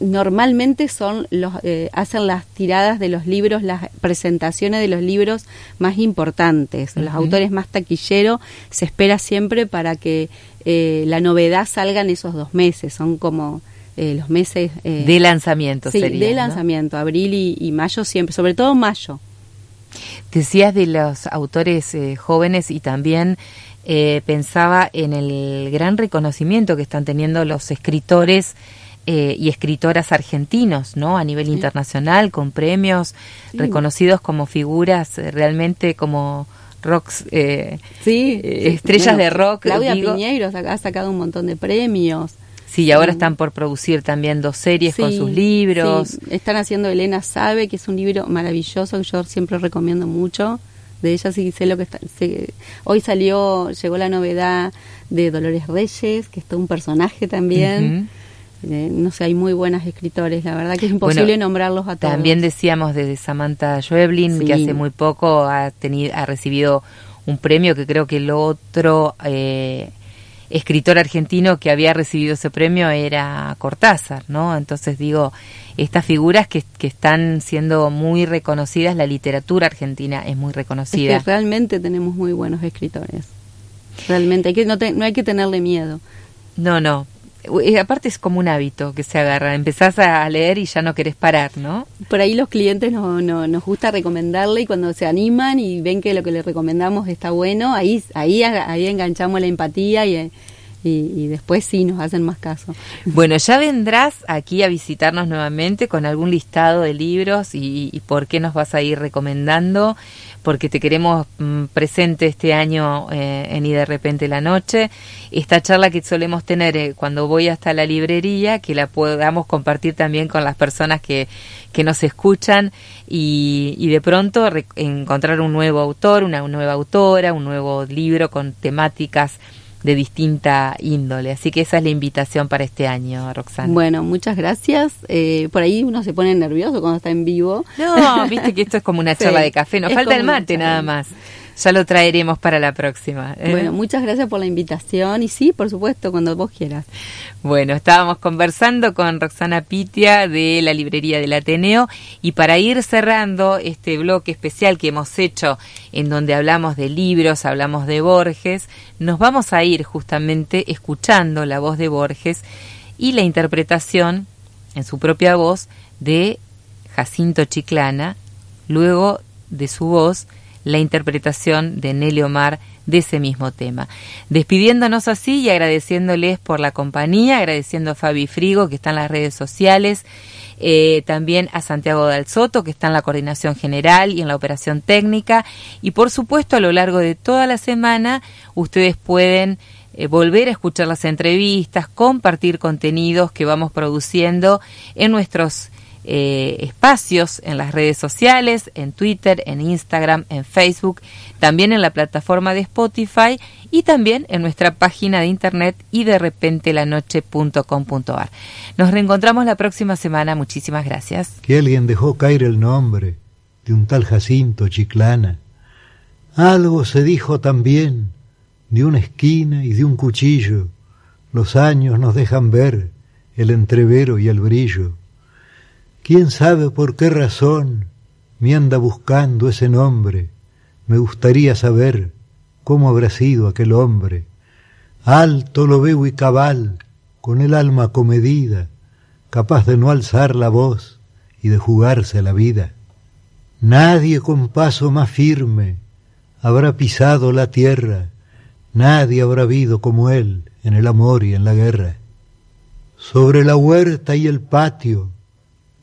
normalmente 0.03 0.87
son 0.87 1.27
los 1.29 1.53
eh, 1.63 1.89
hacen 1.93 2.27
las 2.27 2.45
tiradas 2.45 2.99
de 2.99 3.09
los 3.09 3.25
libros, 3.25 3.63
las 3.63 3.89
presentaciones 4.01 4.81
de 4.81 4.87
los 4.87 5.01
libros 5.01 5.45
más 5.79 5.97
importantes, 5.97 6.95
los 6.95 7.13
autores 7.13 7.51
más 7.51 7.67
taquilleros, 7.67 8.39
se 8.69 8.85
espera 8.85 9.17
siempre 9.17 9.65
para 9.65 9.95
que 9.95 10.29
eh, 10.65 11.05
la 11.07 11.19
novedad 11.19 11.67
salga 11.67 12.01
en 12.01 12.09
esos 12.09 12.33
dos 12.33 12.53
meses, 12.53 12.93
son 12.93 13.17
como 13.17 13.61
eh, 13.95 14.15
los 14.15 14.29
meses 14.29 14.71
de 14.83 15.19
lanzamiento 15.19 15.91
sí, 15.91 16.01
de 16.01 16.33
lanzamiento, 16.33 16.97
abril 16.97 17.33
y, 17.33 17.55
y, 17.59 17.71
mayo 17.71 18.03
siempre, 18.03 18.33
sobre 18.33 18.53
todo 18.53 18.75
mayo. 18.75 19.19
Decías 20.31 20.73
de 20.73 20.87
los 20.87 21.27
autores 21.27 21.93
eh, 21.93 22.15
jóvenes 22.15 22.71
y 22.71 22.79
también 22.79 23.37
eh, 23.85 24.21
pensaba 24.25 24.89
en 24.93 25.13
el 25.13 25.69
gran 25.71 25.97
reconocimiento 25.97 26.75
que 26.75 26.81
están 26.81 27.05
teniendo 27.05 27.45
los 27.45 27.69
escritores 27.71 28.55
eh, 29.05 29.35
y 29.37 29.49
escritoras 29.49 30.11
argentinos, 30.11 30.95
¿no? 30.95 31.17
A 31.17 31.23
nivel 31.23 31.49
internacional, 31.49 32.31
con 32.31 32.51
premios 32.51 33.13
reconocidos 33.53 34.21
como 34.21 34.45
figuras 34.45 35.17
realmente 35.17 35.95
como 35.95 36.47
rocks, 36.81 37.25
sí, 38.03 38.41
estrellas 38.43 39.17
de 39.17 39.29
rock. 39.29 39.63
Claudia 39.63 39.93
Piñeiro 39.93 40.49
ha 40.53 40.77
sacado 40.77 41.09
un 41.09 41.17
montón 41.17 41.47
de 41.47 41.57
premios. 41.57 42.33
Sí, 42.73 42.85
y 42.85 42.91
ahora 42.91 43.11
están 43.11 43.35
por 43.35 43.51
producir 43.51 44.01
también 44.01 44.41
dos 44.41 44.57
series 44.57 44.95
con 44.95 45.11
sus 45.13 45.29
libros. 45.29 46.17
Están 46.31 46.55
haciendo 46.55 46.89
Elena 46.89 47.21
Sabe, 47.21 47.67
que 47.67 47.75
es 47.75 47.87
un 47.87 47.97
libro 47.97 48.25
maravilloso 48.25 48.97
que 48.97 49.03
yo 49.03 49.23
siempre 49.25 49.59
recomiendo 49.59 50.07
mucho. 50.07 50.59
De 51.03 51.13
ella 51.13 51.31
sí 51.31 51.51
sé 51.51 51.67
lo 51.67 51.77
que 51.77 51.83
está. 51.83 51.99
hoy 52.83 52.99
salió, 52.99 53.69
llegó 53.69 53.97
la 53.99 54.09
novedad 54.09 54.73
de 55.11 55.29
Dolores 55.29 55.67
Reyes, 55.67 56.27
que 56.29 56.39
es 56.39 56.45
todo 56.47 56.59
un 56.59 56.67
personaje 56.67 57.27
también. 57.27 58.09
Eh, 58.67 58.89
no 58.91 59.11
sé, 59.11 59.25
hay 59.25 59.35
muy 59.35 59.53
buenas 59.53 59.85
escritores, 59.85 60.43
la 60.43 60.55
verdad 60.55 60.75
que 60.75 60.87
es 60.87 60.93
imposible 60.93 61.37
nombrarlos 61.37 61.87
a 61.87 61.95
todos. 61.95 62.11
También 62.11 62.41
decíamos 62.41 62.95
de 62.95 63.15
Samantha 63.17 63.79
Schweblin, 63.83 64.39
que 64.47 64.53
hace 64.53 64.73
muy 64.73 64.89
poco 64.89 65.43
ha, 65.43 65.69
tenido, 65.69 66.15
ha 66.15 66.25
recibido 66.25 66.81
un 67.27 67.37
premio 67.37 67.75
que 67.75 67.85
creo 67.85 68.07
que 68.07 68.17
el 68.17 68.31
otro 68.31 69.15
eh, 69.23 69.91
escritor 70.49 70.97
argentino 70.97 71.59
que 71.59 71.71
había 71.71 71.93
recibido 71.93 72.33
ese 72.33 72.49
premio 72.49 72.89
era 72.89 73.55
Cortázar, 73.57 74.23
¿no? 74.27 74.55
Entonces 74.55 74.97
digo, 74.97 75.33
estas 75.77 76.05
figuras 76.05 76.47
que, 76.47 76.63
que 76.77 76.87
están 76.87 77.41
siendo 77.41 77.89
muy 77.89 78.25
reconocidas, 78.25 78.95
la 78.95 79.07
literatura 79.07 79.67
argentina 79.67 80.23
es 80.25 80.37
muy 80.37 80.53
reconocida. 80.53 81.17
Es 81.17 81.23
que 81.23 81.31
realmente 81.31 81.79
tenemos 81.79 82.15
muy 82.15 82.33
buenos 82.33 82.63
escritores. 82.63 83.25
Realmente, 84.07 84.49
hay 84.49 84.55
que, 84.55 84.65
no, 84.65 84.75
no 84.75 85.05
hay 85.05 85.13
que 85.13 85.23
tenerle 85.23 85.61
miedo. 85.61 85.99
No, 86.57 86.79
no, 86.81 87.07
aparte 87.79 88.07
es 88.07 88.17
como 88.17 88.39
un 88.39 88.47
hábito 88.47 88.93
que 88.93 89.03
se 89.03 89.19
agarra, 89.19 89.55
empezás 89.55 89.99
a 89.99 90.27
leer 90.29 90.57
y 90.57 90.65
ya 90.65 90.81
no 90.81 90.95
querés 90.95 91.15
parar, 91.15 91.51
¿no? 91.57 91.87
Por 92.09 92.21
ahí 92.21 92.33
los 92.33 92.49
clientes 92.49 92.91
no, 92.91 93.21
no, 93.21 93.47
nos 93.47 93.63
gusta 93.63 93.91
recomendarle 93.91 94.61
y 94.61 94.65
cuando 94.65 94.93
se 94.93 95.05
animan 95.05 95.59
y 95.59 95.81
ven 95.81 96.01
que 96.01 96.13
lo 96.13 96.23
que 96.23 96.31
les 96.31 96.45
recomendamos 96.45 97.07
está 97.07 97.31
bueno, 97.31 97.73
ahí, 97.73 98.03
ahí, 98.13 98.43
ahí 98.43 98.87
enganchamos 98.87 99.41
la 99.41 99.47
empatía 99.47 100.05
y, 100.05 100.31
y, 100.83 101.27
después 101.27 101.65
sí 101.65 101.85
nos 101.85 102.01
hacen 102.01 102.23
más 102.23 102.37
caso. 102.37 102.75
Bueno, 103.05 103.37
ya 103.37 103.57
vendrás 103.57 104.15
aquí 104.27 104.63
a 104.63 104.67
visitarnos 104.67 105.27
nuevamente 105.27 105.87
con 105.87 106.05
algún 106.05 106.31
listado 106.31 106.81
de 106.81 106.93
libros 106.93 107.55
y, 107.55 107.89
y 107.91 107.99
por 108.01 108.27
qué 108.27 108.39
nos 108.39 108.53
vas 108.53 108.75
a 108.75 108.81
ir 108.81 108.99
recomendando 108.99 109.95
porque 110.43 110.69
te 110.69 110.79
queremos 110.79 111.25
mm, 111.39 111.65
presente 111.73 112.27
este 112.27 112.53
año 112.53 113.07
eh, 113.11 113.47
en 113.49 113.65
Y 113.65 113.71
de 113.71 113.85
repente 113.85 114.27
la 114.27 114.41
noche. 114.41 114.91
Esta 115.31 115.61
charla 115.61 115.89
que 115.89 116.03
solemos 116.03 116.43
tener 116.43 116.77
eh, 116.77 116.93
cuando 116.95 117.27
voy 117.27 117.47
hasta 117.47 117.73
la 117.73 117.85
librería, 117.85 118.59
que 118.59 118.75
la 118.75 118.87
podamos 118.87 119.47
compartir 119.47 119.95
también 119.95 120.27
con 120.27 120.43
las 120.43 120.55
personas 120.55 121.01
que, 121.01 121.27
que 121.71 121.83
nos 121.83 122.03
escuchan 122.03 122.71
y, 123.07 123.75
y 123.77 123.87
de 123.87 124.01
pronto 124.01 124.47
encontrar 124.75 125.39
un 125.39 125.53
nuevo 125.53 125.79
autor, 125.79 126.23
una 126.23 126.45
nueva 126.47 126.73
autora, 126.73 127.33
un 127.33 127.45
nuevo 127.45 127.85
libro 127.85 128.29
con 128.29 128.51
temáticas 128.51 129.39
de 129.83 129.95
distinta 129.95 130.75
índole. 130.79 131.31
Así 131.31 131.51
que 131.51 131.61
esa 131.61 131.77
es 131.77 131.83
la 131.83 131.89
invitación 131.89 132.47
para 132.47 132.63
este 132.63 132.87
año, 132.87 133.33
Roxana. 133.33 133.71
Bueno, 133.71 134.03
muchas 134.03 134.35
gracias. 134.35 134.93
Eh, 135.07 135.49
por 135.51 135.61
ahí 135.61 135.83
uno 135.83 136.03
se 136.03 136.13
pone 136.13 136.33
nervioso 136.35 136.81
cuando 136.81 136.97
está 136.97 137.09
en 137.09 137.25
vivo. 137.25 137.65
No, 137.77 138.27
viste 138.27 138.53
que 138.53 138.61
esto 138.61 138.77
es 138.77 138.83
como 138.83 138.99
una 138.99 139.15
charla 139.17 139.41
de 139.41 139.51
café, 139.51 139.79
nos 139.79 139.93
falta 139.93 140.15
el 140.15 140.23
mate 140.23 140.57
nada 140.57 140.81
más. 140.81 141.07
Ya 141.55 141.71
lo 141.71 141.85
traeremos 141.85 142.39
para 142.39 142.59
la 142.59 142.73
próxima. 142.73 143.35
¿eh? 143.39 143.51
Bueno, 143.51 143.71
muchas 143.71 144.01
gracias 144.01 144.27
por 144.27 144.39
la 144.39 144.45
invitación 144.45 145.21
y 145.21 145.27
sí, 145.27 145.53
por 145.53 145.69
supuesto, 145.69 146.11
cuando 146.11 146.35
vos 146.35 146.51
quieras. 146.51 146.85
Bueno, 147.43 147.73
estábamos 147.73 148.17
conversando 148.17 148.93
con 148.93 149.19
Roxana 149.19 149.61
Pitia 149.61 150.27
de 150.27 150.61
la 150.63 150.73
librería 150.73 151.19
del 151.19 151.33
Ateneo 151.33 151.87
y 152.21 152.31
para 152.31 152.57
ir 152.57 152.81
cerrando 152.83 153.57
este 153.57 153.97
bloque 153.97 154.31
especial 154.31 154.77
que 154.77 154.87
hemos 154.87 155.19
hecho 155.19 155.59
en 155.91 156.09
donde 156.09 156.33
hablamos 156.33 156.75
de 156.75 156.89
libros, 156.89 157.45
hablamos 157.45 157.85
de 157.85 158.01
Borges, 158.01 158.67
nos 158.99 159.19
vamos 159.19 159.53
a 159.53 159.63
ir 159.63 159.83
justamente 159.83 160.71
escuchando 160.71 161.45
la 161.45 161.59
voz 161.59 161.77
de 161.77 161.87
Borges 161.87 162.41
y 162.97 163.11
la 163.11 163.21
interpretación 163.21 164.27
en 164.75 164.83
su 164.83 164.97
propia 164.97 165.35
voz 165.35 165.67
de 165.99 166.39
Jacinto 166.95 167.45
Chiclana, 167.45 168.15
luego 168.67 169.19
de 169.49 169.67
su 169.67 169.85
voz 169.85 170.27
la 170.63 170.79
interpretación 170.79 171.79
de 171.81 171.93
Nelly 171.93 172.21
Omar 172.21 172.59
de 172.85 172.99
ese 172.99 173.19
mismo 173.19 173.51
tema. 173.51 173.87
Despidiéndonos 174.29 175.07
así 175.07 175.41
y 175.41 175.49
agradeciéndoles 175.49 176.39
por 176.39 176.59
la 176.59 176.71
compañía, 176.71 177.37
agradeciendo 177.37 177.91
a 177.91 177.95
Fabi 177.95 178.27
Frigo 178.27 178.67
que 178.67 178.75
está 178.75 178.89
en 178.89 178.97
las 178.97 179.11
redes 179.11 179.33
sociales, 179.33 180.05
eh, 180.59 181.03
también 181.05 181.49
a 181.53 181.61
Santiago 181.61 182.05
Dal 182.05 182.27
Soto 182.27 182.63
que 182.63 182.71
está 182.71 182.87
en 182.87 182.93
la 182.93 183.01
coordinación 183.01 183.55
general 183.55 184.11
y 184.11 184.21
en 184.21 184.27
la 184.27 184.35
operación 184.35 184.81
técnica 184.81 185.45
y 185.81 185.91
por 185.91 186.11
supuesto 186.11 186.55
a 186.55 186.59
lo 186.59 186.71
largo 186.71 186.99
de 186.99 187.15
toda 187.15 187.47
la 187.47 187.57
semana 187.57 188.21
ustedes 188.53 188.95
pueden 188.95 189.57
eh, 189.95 190.07
volver 190.07 190.47
a 190.47 190.51
escuchar 190.51 190.87
las 190.87 191.05
entrevistas, 191.05 191.87
compartir 191.87 192.59
contenidos 192.59 193.31
que 193.31 193.45
vamos 193.45 193.71
produciendo 193.71 194.61
en 194.95 195.11
nuestros 195.11 195.69
eh, 196.05 196.57
espacios 196.59 197.41
en 197.45 197.57
las 197.57 197.71
redes 197.73 197.97
sociales, 197.97 198.71
en 198.75 198.91
Twitter, 198.91 199.41
en 199.45 199.61
Instagram, 199.61 200.25
en 200.29 200.43
Facebook, 200.43 201.01
también 201.39 201.71
en 201.71 201.81
la 201.81 201.91
plataforma 201.91 202.53
de 202.53 202.61
Spotify 202.61 203.39
y 203.71 203.83
también 203.83 204.25
en 204.29 204.41
nuestra 204.41 204.75
página 204.75 205.21
de 205.21 205.27
internet 205.27 205.75
y 205.91 206.03
de 206.03 206.19
repente 206.19 206.73
la 206.73 206.85
noche.com.ar. 206.85 208.29
Nos 208.77 208.91
reencontramos 208.91 209.45
la 209.45 209.55
próxima 209.55 209.95
semana. 209.95 210.35
Muchísimas 210.35 210.83
gracias. 210.83 211.31
Que 211.41 211.57
alguien 211.57 211.87
dejó 211.87 212.15
caer 212.15 212.43
el 212.43 212.59
nombre 212.59 213.15
de 213.65 213.73
un 213.73 213.85
tal 213.85 214.03
Jacinto 214.03 214.67
Chiclana. 214.67 215.39
Algo 216.35 216.83
se 216.83 217.03
dijo 217.03 217.39
también 217.39 218.09
de 218.69 218.83
una 218.83 218.99
esquina 218.99 219.63
y 219.63 219.73
de 219.73 219.85
un 219.85 219.95
cuchillo. 219.95 220.67
Los 221.31 221.55
años 221.55 221.97
nos 221.99 222.13
dejan 222.13 222.51
ver 222.51 222.89
el 223.37 223.51
entrevero 223.51 224.19
y 224.19 224.27
el 224.27 224.39
brillo 224.39 224.97
¿Quién 226.03 226.31
sabe 226.31 226.69
por 226.69 226.97
qué 226.97 227.09
razón 227.09 227.85
me 228.37 228.53
anda 228.55 228.77
buscando 228.77 229.47
ese 229.47 229.69
nombre? 229.69 230.31
Me 230.85 230.97
gustaría 230.97 231.55
saber 231.55 232.11
cómo 232.65 232.89
habrá 232.89 233.09
sido 233.09 233.47
aquel 233.47 233.71
hombre. 233.71 234.25
Alto 235.05 235.65
lo 235.65 235.79
veo 235.79 236.05
y 236.05 236.11
cabal, 236.11 236.79
con 237.21 237.39
el 237.39 237.53
alma 237.53 237.93
comedida, 237.93 238.67
capaz 239.29 239.65
de 239.65 239.77
no 239.77 239.91
alzar 239.91 240.35
la 240.35 240.49
voz 240.49 240.99
y 241.41 241.47
de 241.47 241.57
jugarse 241.57 242.21
la 242.21 242.33
vida. 242.33 242.73
Nadie 243.61 244.19
con 244.19 244.49
paso 244.49 244.91
más 244.91 245.09
firme 245.09 245.77
habrá 246.41 246.75
pisado 246.75 247.31
la 247.31 247.49
tierra, 247.49 248.09
nadie 248.73 249.21
habrá 249.21 249.43
habido 249.43 249.79
como 249.79 250.09
él 250.09 250.51
en 250.65 250.73
el 250.73 250.85
amor 250.85 251.23
y 251.23 251.33
en 251.33 251.45
la 251.45 251.53
guerra. 251.53 251.95
Sobre 252.97 253.45
la 253.45 253.55
huerta 253.55 254.17
y 254.17 254.27
el 254.27 254.41
patio, 254.41 255.12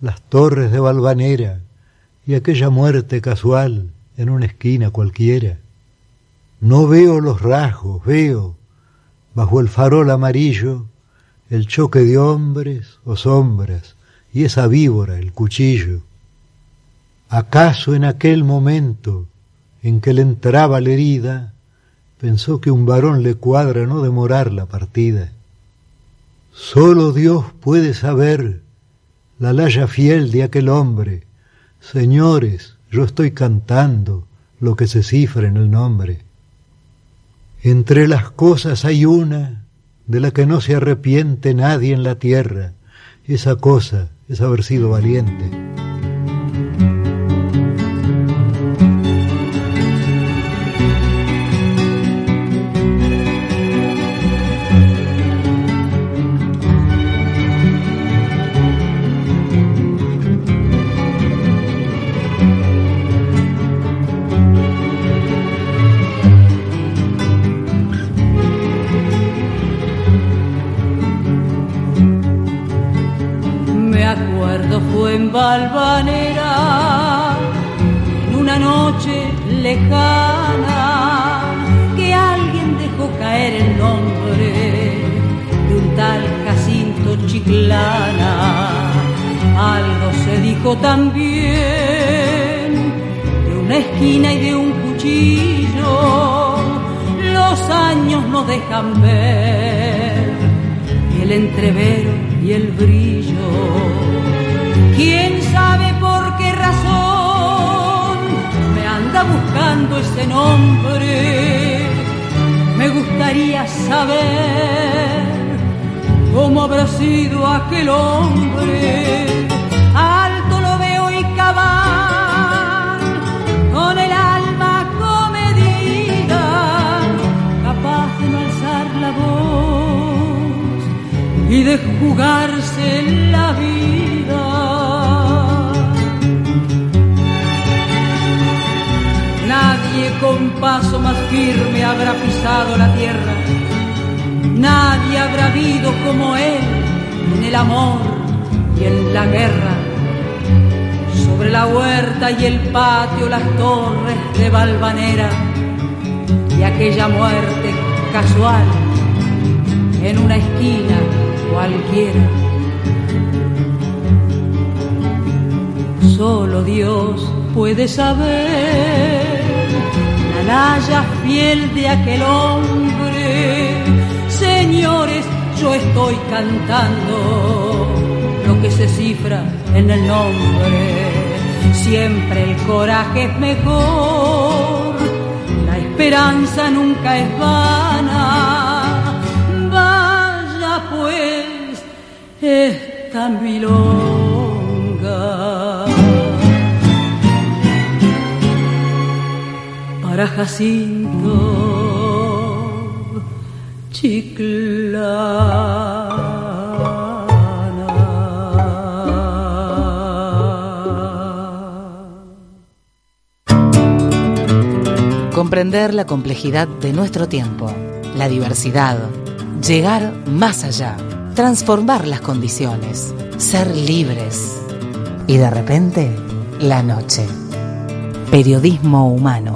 las 0.01 0.21
torres 0.23 0.73
de 0.73 0.81
Valvanera 0.81 1.61
y 2.27 2.35
aquella 2.35 2.71
muerte 2.71 3.21
casual 3.21 3.91
en 4.17 4.31
una 4.31 4.47
esquina 4.47 4.91
cualquiera. 4.91 5.59
No 6.61 6.87
veo 6.87 7.21
los 7.21 7.41
rasgos, 7.41 8.05
veo, 8.05 8.57
bajo 9.35 9.61
el 9.61 9.69
farol 9.69 10.11
amarillo, 10.11 10.87
el 11.49 11.67
choque 11.67 12.01
de 12.01 12.19
hombres 12.19 12.99
o 13.05 13.17
sombras 13.17 13.97
y 14.33 14.45
esa 14.45 14.67
víbora, 14.67 15.19
el 15.19 15.33
cuchillo. 15.33 16.03
¿Acaso 17.29 17.95
en 17.95 18.05
aquel 18.05 18.45
momento 18.45 19.27
en 19.83 20.01
que 20.01 20.13
le 20.15 20.23
entraba 20.23 20.81
la 20.81 20.91
herida, 20.91 21.55
pensó 22.21 22.61
que 22.61 22.71
un 22.71 22.87
varón 22.87 23.23
le 23.23 23.35
cuadra 23.35 23.87
no 23.87 24.03
demorar 24.03 24.53
la 24.53 24.67
partida? 24.67 25.33
Solo 26.53 27.13
Dios 27.13 27.47
puede 27.61 27.95
saber 27.95 28.61
la 29.41 29.55
laya 29.55 29.89
fiel 29.89 30.31
de 30.31 30.43
aquel 30.43 30.69
hombre. 30.69 31.25
Señores, 31.81 32.77
yo 32.93 33.05
estoy 33.05 33.31
cantando 33.33 34.27
lo 34.61 34.77
que 34.77 34.87
se 34.87 35.03
cifra 35.03 35.49
en 35.49 35.57
el 35.57 35.71
nombre. 35.71 36.21
Entre 37.63 38.07
las 38.07 38.31
cosas 38.31 38.85
hay 38.85 39.07
una 39.07 39.65
de 40.07 40.21
la 40.21 40.31
que 40.31 40.45
no 40.45 40.61
se 40.61 40.77
arrepiente 40.77 41.55
nadie 41.55 41.95
en 41.95 42.03
la 42.03 42.17
tierra. 42.17 42.75
Esa 43.25 43.57
cosa 43.57 44.11
es 44.29 44.43
haber 44.43 44.63
sido 44.63 44.91
valiente. 44.91 45.51
El 101.23 101.33
entrevero 101.33 102.11
y 102.43 102.53
el 102.53 102.69
brillo. 102.69 103.37
¿Quién 104.97 105.43
sabe 105.53 105.93
por 106.01 106.37
qué 106.39 106.51
razón 106.53 108.19
me 108.75 108.87
anda 108.87 109.23
buscando 109.25 109.99
ese 109.99 110.27
nombre? 110.27 111.81
Me 112.79 112.89
gustaría 112.89 113.67
saber 113.67 115.25
cómo 116.35 116.63
habrá 116.63 116.87
sido 116.87 117.47
aquel 117.47 117.91
hombre. 117.91 119.47
Y 131.51 131.63
de 131.65 131.79
jugarse 131.99 133.03
la 133.33 133.53
vida. 133.53 134.45
Nadie 139.49 140.11
con 140.21 140.51
paso 140.61 141.01
más 141.01 141.17
firme 141.29 141.85
habrá 141.85 142.13
pisado 142.15 142.77
la 142.77 142.95
tierra 142.95 143.35
Nadie 144.61 145.19
habrá 145.19 145.47
habido 145.47 145.91
como 146.07 146.37
él 146.37 146.61
en 147.35 147.45
el 147.45 147.55
amor 147.55 147.99
y 148.79 148.85
en 148.85 149.15
la 149.15 149.25
guerra. 149.25 149.75
Sobre 151.15 151.51
la 151.51 151.67
huerta 151.67 152.31
y 152.31 152.45
el 152.45 152.61
patio, 152.69 153.29
las 153.29 153.43
torres 153.57 154.19
de 154.39 154.51
Valvanera 154.51 155.31
y 156.59 156.63
aquella 156.63 157.09
muerte 157.09 157.75
casual 158.13 158.65
en 160.03 160.19
una 160.19 160.37
esquina 160.37 160.99
cualquiera. 161.53 162.25
Solo 166.17 166.63
Dios 166.63 167.33
puede 167.55 167.89
saber 167.89 169.41
la 170.35 170.43
laya 170.43 171.05
fiel 171.25 171.75
de 171.75 171.89
aquel 171.89 172.23
hombre 172.23 172.91
Señores, 174.41 175.25
yo 175.61 175.75
estoy 175.75 176.15
cantando 176.31 177.87
lo 178.47 178.63
que 178.63 178.71
se 178.71 178.89
cifra 178.89 179.45
en 179.75 179.91
el 179.91 180.07
nombre. 180.07 181.13
Siempre 181.75 182.45
el 182.45 182.57
coraje 182.67 183.25
es 183.25 183.39
mejor, 183.39 184.95
la 185.67 185.77
esperanza 185.77 186.71
nunca 186.71 187.19
es 187.19 187.39
vana. 187.39 189.11
Esta 192.41 193.29
milonga. 193.29 193.61
Para 200.03 200.27
Jacinto 200.27 201.81
Comprender 215.35 215.93
la 215.93 216.07
complejidad 216.07 216.67
de 216.69 216.93
nuestro 216.93 217.29
tiempo, 217.29 217.71
la 218.17 218.29
diversidad, 218.29 218.99
llegar 219.67 220.13
más 220.27 220.65
allá, 220.65 220.97
transformar 221.41 222.07
las 222.07 222.21
condiciones, 222.21 223.15
ser 223.39 223.75
libres 223.75 224.61
y 225.27 225.39
de 225.39 225.49
repente 225.49 226.15
la 226.61 226.83
noche. 226.83 227.27
Periodismo 228.31 229.11
humano. 229.11 229.55